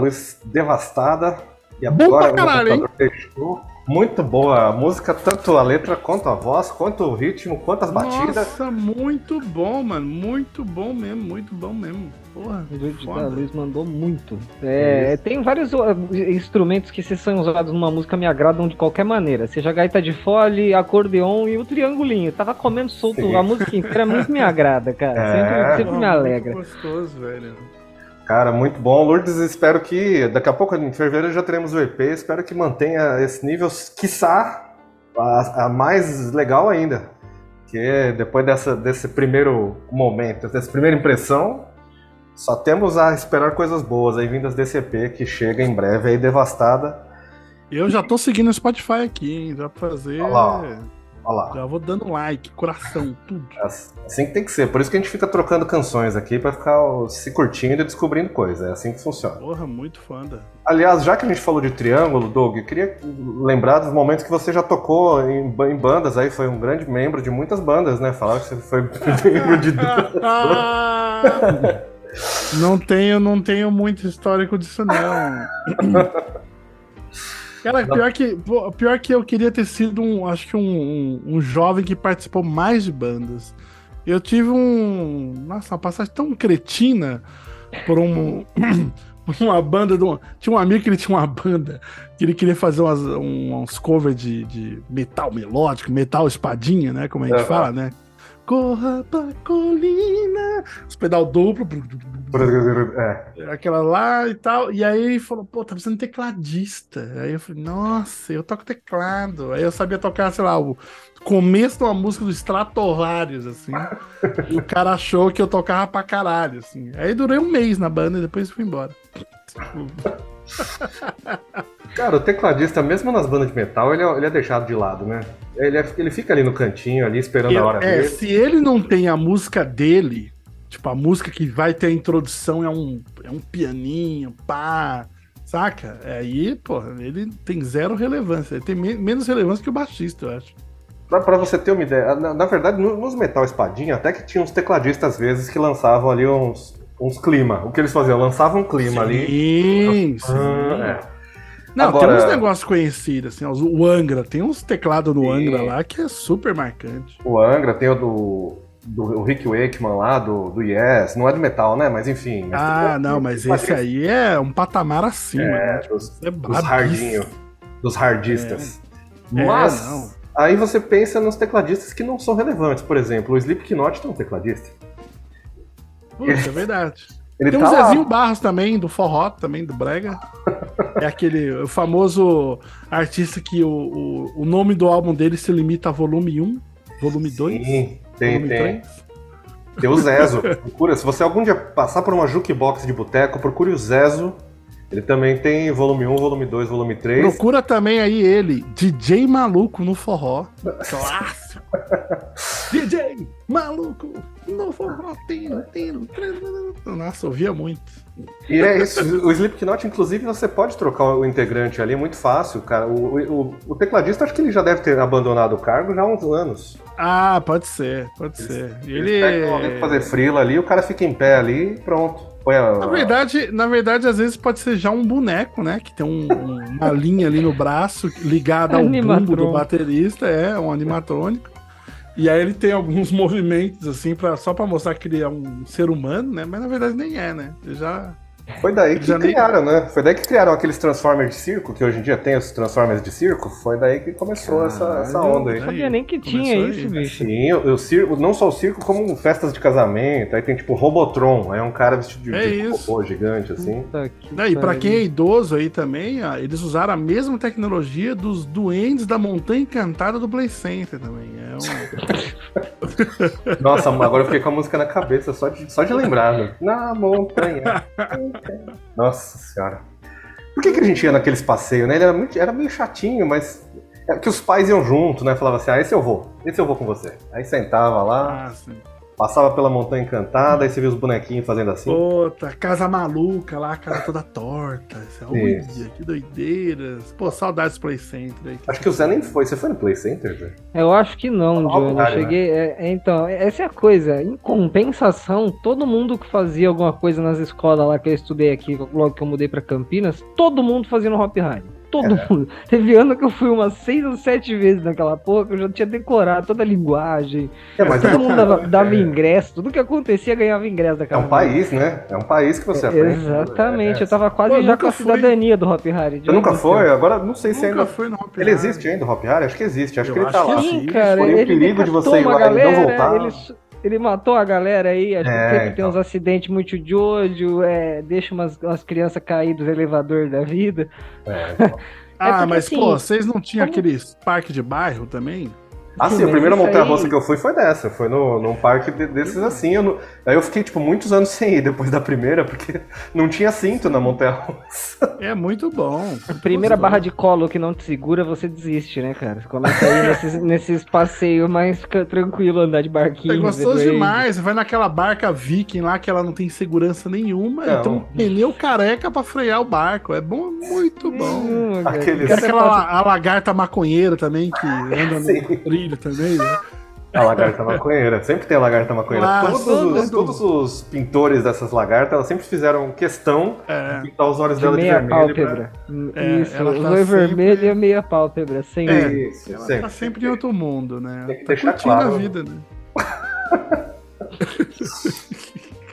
[0.00, 1.38] Luz devastada.
[1.80, 2.80] E Bom agora meu hein?
[2.80, 3.60] computador fechou.
[3.88, 7.90] Muito boa a música, tanto a letra quanto a voz, quanto o ritmo, quanto as
[7.90, 8.36] batidas.
[8.36, 10.06] Nossa, muito bom, mano.
[10.06, 12.12] Muito bom mesmo, muito bom mesmo.
[12.32, 13.26] Porra, O Lorde da.
[13.26, 14.38] Luz mandou muito.
[14.62, 15.72] É, tem vários
[16.12, 19.48] instrumentos que se são usados numa música me agradam de qualquer maneira.
[19.48, 22.30] Seja gaita de fole, acordeon e o triangulinho.
[22.30, 23.34] Tava comendo solto Sim.
[23.34, 25.20] a música inteira, muito me agrada, cara.
[25.20, 25.32] É.
[25.32, 26.54] Sempre, sempre me alegra.
[26.54, 27.56] Muito gostoso, velho.
[28.30, 29.02] Cara, muito bom.
[29.02, 31.98] Lourdes, espero que daqui a pouco, em fevereiro, já teremos o EP.
[31.98, 33.66] Espero que mantenha esse nível,
[33.96, 34.72] quiçá,
[35.18, 37.10] a, a mais legal ainda.
[37.66, 41.66] Que depois dessa, desse primeiro momento, dessa primeira impressão,
[42.36, 46.16] só temos a esperar coisas boas aí vindas desse EP que chega em breve aí
[46.16, 47.02] devastada.
[47.68, 49.56] Eu já tô seguindo o Spotify aqui, hein?
[49.56, 50.20] Já pra fazer.
[50.20, 51.50] Olha lá, Olha lá.
[51.54, 53.44] Já vou dando like, coração, tudo.
[53.62, 54.68] Assim que tem que ser.
[54.68, 58.30] Por isso que a gente fica trocando canções aqui pra ficar se curtindo e descobrindo
[58.30, 58.68] coisas.
[58.68, 59.36] É assim que funciona.
[59.36, 60.42] Porra, muito foda.
[60.64, 62.98] Aliás, já que a gente falou de triângulo, Doug, eu queria
[63.38, 67.20] lembrar dos momentos que você já tocou em, em bandas aí, foi um grande membro
[67.20, 68.12] de muitas bandas, né?
[68.12, 69.72] Falaram que você foi membro de
[72.58, 75.46] não tenho, não tenho muito histórico disso, não.
[77.62, 78.38] Cara, pior que,
[78.76, 82.42] pior que eu queria ter sido um, acho que um, um, um jovem que participou
[82.42, 83.54] mais de bandas.
[84.06, 87.22] Eu tive um, nossa, uma passagem tão cretina
[87.86, 88.44] por um,
[89.40, 91.80] uma banda de um, tinha um amigo que ele tinha uma banda
[92.18, 97.08] que ele queria fazer umas, um- uns covers de, de metal melódico, metal espadinha, né,
[97.08, 97.90] como a gente fala, né?
[98.50, 101.64] Corra pra colina, os pedal duplo,
[103.36, 104.72] É, aquela lá e tal.
[104.72, 107.12] E aí ele falou, pô, tá precisando de tecladista.
[107.22, 109.52] Aí eu falei, nossa, eu toco teclado.
[109.52, 110.76] Aí eu sabia tocar, sei lá, o
[111.22, 113.70] começo de uma música do Stratovarius, assim.
[114.50, 116.90] e o cara achou que eu tocava pra caralho, assim.
[116.96, 118.90] Aí durei um mês na banda e depois fui embora.
[121.94, 125.04] Cara, o tecladista, mesmo nas bandas de metal, ele é, ele é deixado de lado,
[125.04, 125.20] né?
[125.56, 128.08] Ele, é- ele fica ali no cantinho, ali, esperando a hora é, dele.
[128.08, 130.32] se ele não tem a música dele,
[130.68, 135.06] tipo, a música que vai ter a introdução é um, é um pianinho, pá,
[135.44, 135.98] saca?
[136.04, 138.54] Aí, pô, ele tem zero relevância.
[138.54, 140.54] Ele tem me- menos relevância que o baixista, eu acho.
[141.08, 144.24] Pra, pra você ter uma ideia, na, na verdade, no- nos metal espadinha, até que
[144.24, 147.64] tinha uns tecladistas às vezes que lançavam ali uns, uns clima.
[147.64, 148.18] O que eles faziam?
[148.18, 149.26] Lançavam um clima ali.
[149.26, 150.32] Sim, sim.
[150.32, 151.20] Ah, é.
[151.74, 155.30] Não, Agora- tem uns negócios conhecidos, assim, ó, o Angra, tem uns teclados no Sim.
[155.30, 157.16] Angra lá que é super marcante.
[157.24, 161.14] O Angra, tem o do, do o Rick Wakeman lá, do, do Yes.
[161.14, 161.88] Não é do metal, né?
[161.88, 162.48] Mas enfim.
[162.52, 165.76] Ah, não, mas esse aí é um patamar acima, né?
[165.76, 167.26] É, Tipo, dos, é dos hardinhos.
[167.80, 168.80] Dos hardistas.
[169.34, 170.10] É, Mas, não.
[170.36, 172.82] aí você pensa nos tecladistas que não são relevantes.
[172.82, 174.68] Por exemplo, o Slipknot tem um tecladista.
[176.26, 177.06] Putz, é verdade.
[177.40, 177.84] Ele Tem tá o lá.
[177.84, 180.18] Zezinho Barros também, do forró, também, do Brega.
[181.00, 182.58] É aquele famoso
[182.90, 186.60] artista que o, o, o nome do álbum dele se limita a volume 1,
[187.00, 188.80] volume 2, Sim, tem, volume tem.
[188.80, 189.04] 3.
[189.80, 190.42] Tem o Zezo.
[190.42, 194.34] Procura, se você algum dia passar por uma jukebox de boteco, procure o Zezo.
[194.90, 197.20] Ele também tem volume 1, volume 2, volume 3.
[197.20, 200.46] Procura também aí ele, DJ Maluco no forró.
[200.62, 201.62] Clássico.
[202.72, 204.12] DJ Maluco
[204.48, 205.14] no forró.
[205.28, 206.74] Tino, tino, tino.
[206.84, 207.80] Nossa, ouvia muito.
[208.48, 209.00] E é isso.
[209.24, 212.86] O Slipknot, inclusive, você pode trocar o integrante ali, é muito fácil, cara.
[212.88, 216.06] O, o, o tecladista, acho que ele já deve ter abandonado o cargo já há
[216.06, 216.78] uns anos.
[216.98, 218.76] Ah, pode ser, pode ser.
[218.84, 219.20] Ele Ele.
[219.20, 222.29] pega alguém pra fazer frila ali, o cara fica em pé ali e pronto.
[222.44, 225.80] Põe a, Na verdade, na verdade, às vezes pode ser já um boneco, né?
[225.82, 228.82] Que tem um- um- uma linha ali no braço ligada ao
[229.20, 231.50] bumbo do baterista, é um animatrônico.
[232.16, 235.64] E aí ele tem alguns movimentos assim para só pra mostrar que ele é um
[235.66, 236.44] ser humano, né?
[236.44, 237.52] Mas na verdade nem é, né?
[237.64, 238.12] Ele já
[238.60, 239.88] Foi daí que Já nem- criaram, né?
[239.92, 243.02] Foi daí que criaram aqueles Transformers de circo, que hoje em dia tem os Transformers
[243.02, 243.48] de circo.
[243.48, 245.58] Foi daí que começou essa, essa Caralho, onda aí.
[245.60, 246.70] Não sabia nem que Começou tinha aí.
[246.70, 247.24] isso, bicho.
[247.24, 250.34] Sim, o, o circo, não só o circo, como festas de casamento.
[250.36, 252.90] Aí tem tipo Robotron, é um cara vestido de, É de isso.
[252.90, 253.82] robô gigante, assim.
[253.82, 258.14] Puta que e pra quem é idoso aí também, ó, eles usaram a mesma tecnologia
[258.14, 261.28] dos duendes da Montanha Encantada do Play Center também.
[263.60, 266.32] Nossa, agora eu fiquei com a música na cabeça, só de, só de lembrar.
[266.36, 266.54] né?
[266.60, 267.84] Na montanha.
[268.96, 269.80] Nossa senhora.
[270.54, 271.94] Por que, que a gente ia naqueles passeios, né?
[271.94, 273.68] Ele era, muito, era meio chatinho, mas.
[274.08, 275.36] É que os pais iam junto, né?
[275.36, 277.12] Falava assim, ah, esse eu vou, esse eu vou com você.
[277.32, 278.76] Aí sentava lá, Ah, sim.
[279.20, 281.90] Passava pela Montanha Encantada, aí você via os bonequinhos fazendo assim.
[281.90, 284.96] Puta, casa maluca lá, a casa toda torta.
[285.28, 285.90] Olha, Isso.
[285.90, 287.14] que doideiras.
[287.18, 288.58] Pô, saudades do Play Center aí.
[288.66, 289.44] Acho que o Zé nem foi.
[289.44, 290.54] Você foi no Play Center, Zé?
[290.72, 291.64] Eu acho que não, Johnny.
[291.66, 292.22] Eu contrário, né?
[292.22, 292.50] cheguei.
[292.50, 294.22] é, é, então, essa é a coisa.
[294.22, 298.74] Em compensação, todo mundo que fazia alguma coisa nas escolas lá que eu estudei aqui,
[298.74, 301.79] logo que eu mudei pra Campinas, todo mundo fazia no Hop Harry.
[301.90, 302.26] Todo É.
[302.30, 302.48] mundo.
[302.68, 305.68] Teve ano que eu fui umas seis ou sete vezes naquela porra, que eu já
[305.68, 307.50] tinha decorado toda a linguagem.
[307.78, 311.22] É, mas Todo mundo dava, dava é, ingresso, tudo que acontecia ganhava ingresso é daquela
[311.22, 312.04] um país, né?
[312.08, 313.24] É um país que você É, aprende.
[313.24, 314.02] Exatamente, É.
[314.04, 315.04] eu tava quase Pô, já com a fui.
[315.06, 316.20] cidadania do Hop Harry.
[316.24, 316.88] Você nunca foi?
[316.90, 317.86] Agora não sei se Nunca ainda.
[317.92, 319.44] fui no Hop Ele existe ainda, o Hop Harry?
[319.46, 319.98] Acho que existe.
[320.00, 320.62] Acho Eu que ele acho tá que lá.
[320.62, 320.86] sim.
[320.86, 323.16] Cara, o ele perigo de você ir lá e não voltar.
[323.16, 323.28] Ele,
[323.82, 325.88] ele matou a galera aí, acho É, que sempre tem então.
[325.90, 330.88] uns acidentes muito de olho, é, deixa umas, umas crianças cair dos elevadores da vida.
[331.26, 331.78] É, então.
[332.22, 335.50] Ah, porque, mas assim, pô, vocês não tinham como- aqueles parque de bairro também?
[335.98, 337.90] Ah, sim, a mas primeira isso montanha aí- russa que eu fui foi dessa.
[337.90, 339.74] Foi no, num parque de- desses assim.
[339.74, 342.80] Eu não- Aí eu fiquei, tipo, muitos anos sem ir depois da primeira, porque
[343.14, 345.16] não tinha cinto na montanha russa.
[345.20, 346.16] É muito bom.
[346.28, 349.40] A primeira barra de colo que não te segura, você desiste, né, cara?
[349.40, 353.34] Você começa a ir nesses, nesses passeios mais fica tranquilo andar de barquinho.
[353.34, 354.36] É gostoso depois- demais.
[354.36, 357.66] Você vai naquela barca viking lá que ela não tem segurança nenhuma.
[357.66, 357.80] Não.
[357.80, 360.14] Então, pneu careca pra frear o barco.
[360.14, 361.24] É bom, muito bom.
[361.40, 361.82] Hum.
[361.84, 365.26] Aqueles- aquela a lagarta maconheira também, que anda no
[365.80, 366.58] Trilho também, né?
[367.12, 368.22] A lagarta maconheira.
[368.22, 369.28] Sempre tem a lagarta maconheira.
[369.28, 373.96] Ah, todos, todo- os, todos os pintores dessas lagartas, elas sempre fizeram questão É.
[373.96, 375.20] de pintar os olhos De dela de meia vermelho.
[375.26, 375.72] pálpebra.
[376.14, 378.62] É, Isso, ela tá olho sempre- vermelho e meia pálpebra.
[378.62, 378.94] Sem Pra...
[378.94, 379.12] É.
[379.12, 379.82] Isso, Ela sempre.
[379.82, 381.24] tá sempre em outro mundo, né?
[381.26, 382.14] Tem que Tá deixar curtindo claro.
[382.14, 382.56] a vida, né?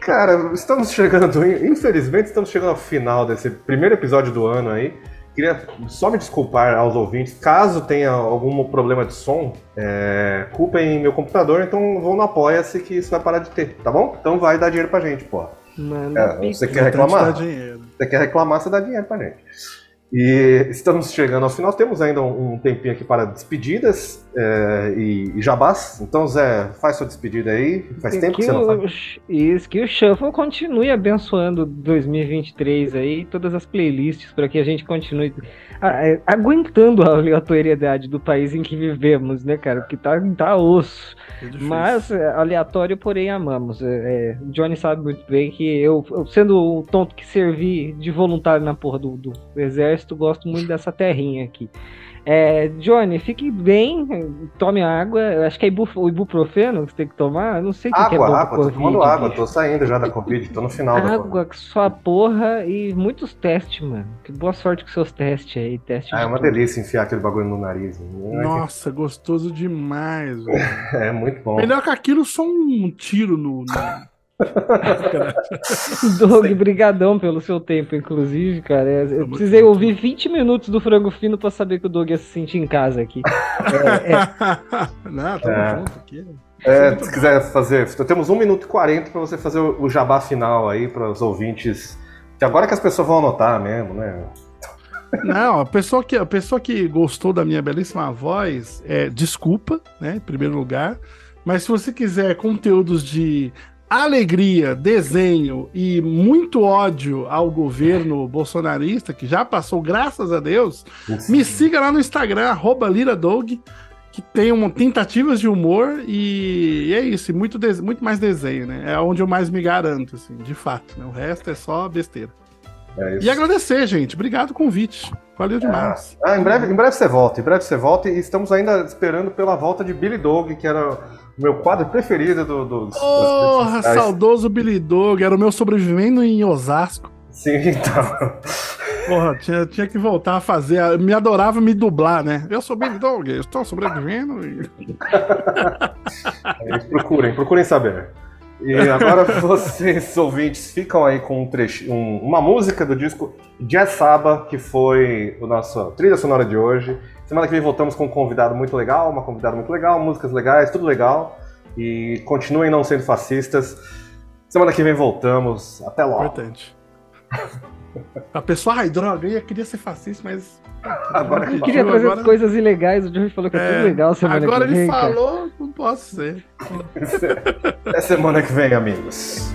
[0.01, 4.93] Cara, estamos chegando, infelizmente, estamos chegando ao final desse primeiro episódio do ano aí.
[5.37, 11.13] Queria só me desculpar aos ouvintes, caso tenha algum problema de som, é, culpem meu
[11.13, 14.17] computador, então vão no Apoia-se que isso vai parar de ter, tá bom?
[14.19, 15.45] Então vai dar dinheiro pra gente, pô.
[15.77, 17.35] Manda É, você quer reclamar?
[17.35, 19.37] Você quer reclamar, você dá dinheiro pra gente.
[20.11, 25.31] E estamos chegando ao final, temos ainda um um tempinho aqui para despedidas é, e,
[25.35, 25.99] e jabás.
[26.01, 27.83] Então, Zé, faz sua despedida aí.
[28.01, 28.79] Faz E tempo que que você não faz.
[28.81, 28.85] o,
[29.27, 34.85] Isso, que o Shuffle continue abençoando 2023 aí, todas as playlists, para que a gente
[34.85, 35.33] continue
[35.81, 39.81] é, aguentando a aleatoriedade do país em que vivemos, né, cara?
[39.81, 41.15] Porque tá, tá osso.
[41.41, 41.49] É.
[41.59, 43.81] Mas é, aleatório, porém amamos.
[43.81, 47.93] É, é, o Johnny sabe muito bem que eu, eu, sendo o tonto que servi
[47.93, 51.69] de voluntário na porra do, do exército, gosto muito dessa terrinha aqui.
[52.29, 55.21] É, Johnny, fique bem, tome água.
[55.21, 57.59] Eu acho que é o ibuprofeno que você tem que tomar.
[57.59, 59.47] Eu não sei o que, que é bom Água, água, tô Covid, tomando água, tô
[59.47, 61.15] saindo já da Covid, tô no final da Covid.
[61.23, 64.05] Água, sua porra e muitos testes, mano.
[64.25, 65.79] Que boa sorte com seus testes aí.
[65.79, 66.51] Teste Ah, é uma tudo.
[66.51, 67.97] delícia enfiar aquele bagulho no nariz.
[67.97, 68.43] né?
[68.43, 70.35] Nossa, gostoso demais.
[70.43, 70.57] velho.
[70.95, 71.55] É muito bom.
[71.55, 73.59] Melhor que aquilo, só um tiro no.
[73.59, 73.65] no-
[76.19, 78.87] Doug, brigadão pelo seu tempo, inclusive, cara.
[78.89, 82.25] Eu precisei ouvir 20 minutos do Frango Fino pra saber que o Doug ia se
[82.25, 83.21] sentir em casa aqui.
[83.25, 85.77] É, é, Não, tamo É.
[85.77, 86.25] junto aqui.
[86.65, 90.19] É, se quiser fazer, temos 1 minuto e 40 pra você fazer o o jabá
[90.19, 91.97] final aí para os ouvintes.
[92.37, 94.23] Que agora que as pessoas vão anotar mesmo, né?
[95.23, 100.17] Não, a pessoa que, a pessoa que gostou da minha belíssima voz, é, desculpa, né,
[100.17, 100.99] em primeiro lugar.
[101.45, 103.53] Mas se você quiser conteúdos de
[103.89, 110.85] alegria, desenho e muito ódio ao governo bolsonarista, que já passou, graças a Deus,
[111.29, 113.61] me siga lá no Instagram, arroba liradog,
[114.11, 118.91] que tem uma, tentativas de humor e, e é isso, muito, muito mais desenho, né?
[118.91, 120.99] É onde eu mais me garanto, assim, de fato.
[120.99, 121.05] Né?
[121.05, 122.31] O resto é só besteira.
[122.97, 123.25] É isso.
[123.27, 124.15] E agradecer, gente.
[124.15, 125.13] Obrigado o convite.
[125.37, 126.17] Valeu demais.
[126.25, 129.29] Ah, em breve, em breve você volta, em breve você volta e estamos ainda esperando
[129.29, 130.97] pela volta de Billy Dog, que era
[131.37, 135.23] meu quadro preferido do, do, Porra, saudoso Billy Dog.
[135.23, 137.11] Era o meu sobrevivendo em Osasco.
[137.31, 138.33] Sim, então.
[139.07, 140.97] Porra, tinha, tinha que voltar a fazer.
[140.99, 142.45] Me adorava me dublar, né?
[142.49, 144.45] Eu sou Billy Dog, eu estou sobrevivendo.
[144.45, 144.69] E...
[146.65, 148.09] É, procurem, procurem saber.
[148.61, 153.89] E agora vocês, ouvintes, ficam aí com um trecho, um- uma música do disco Jazz
[153.91, 156.97] Saba, que foi o nosso trilha sonora de hoje.
[157.27, 160.71] Semana que vem voltamos com um convidado muito legal, uma convidada muito legal, músicas legais,
[160.71, 161.37] tudo legal.
[161.77, 163.77] E continuem não sendo fascistas.
[164.49, 165.83] Semana que vem voltamos.
[165.85, 166.23] Até logo.
[166.23, 166.75] Importante.
[168.33, 170.61] A pessoa, ai, droga, eu ia- queria ser fascista, mas.
[171.13, 173.83] Agora que eu queria Agora- trazer coisas ilegais, o Johnny falou que é, É, tudo
[173.83, 174.81] legal semana Agora que vem.
[174.83, 175.13] ele cara.
[175.13, 176.45] falou, não posso ser.
[177.85, 179.51] Até semana que vem, amigos.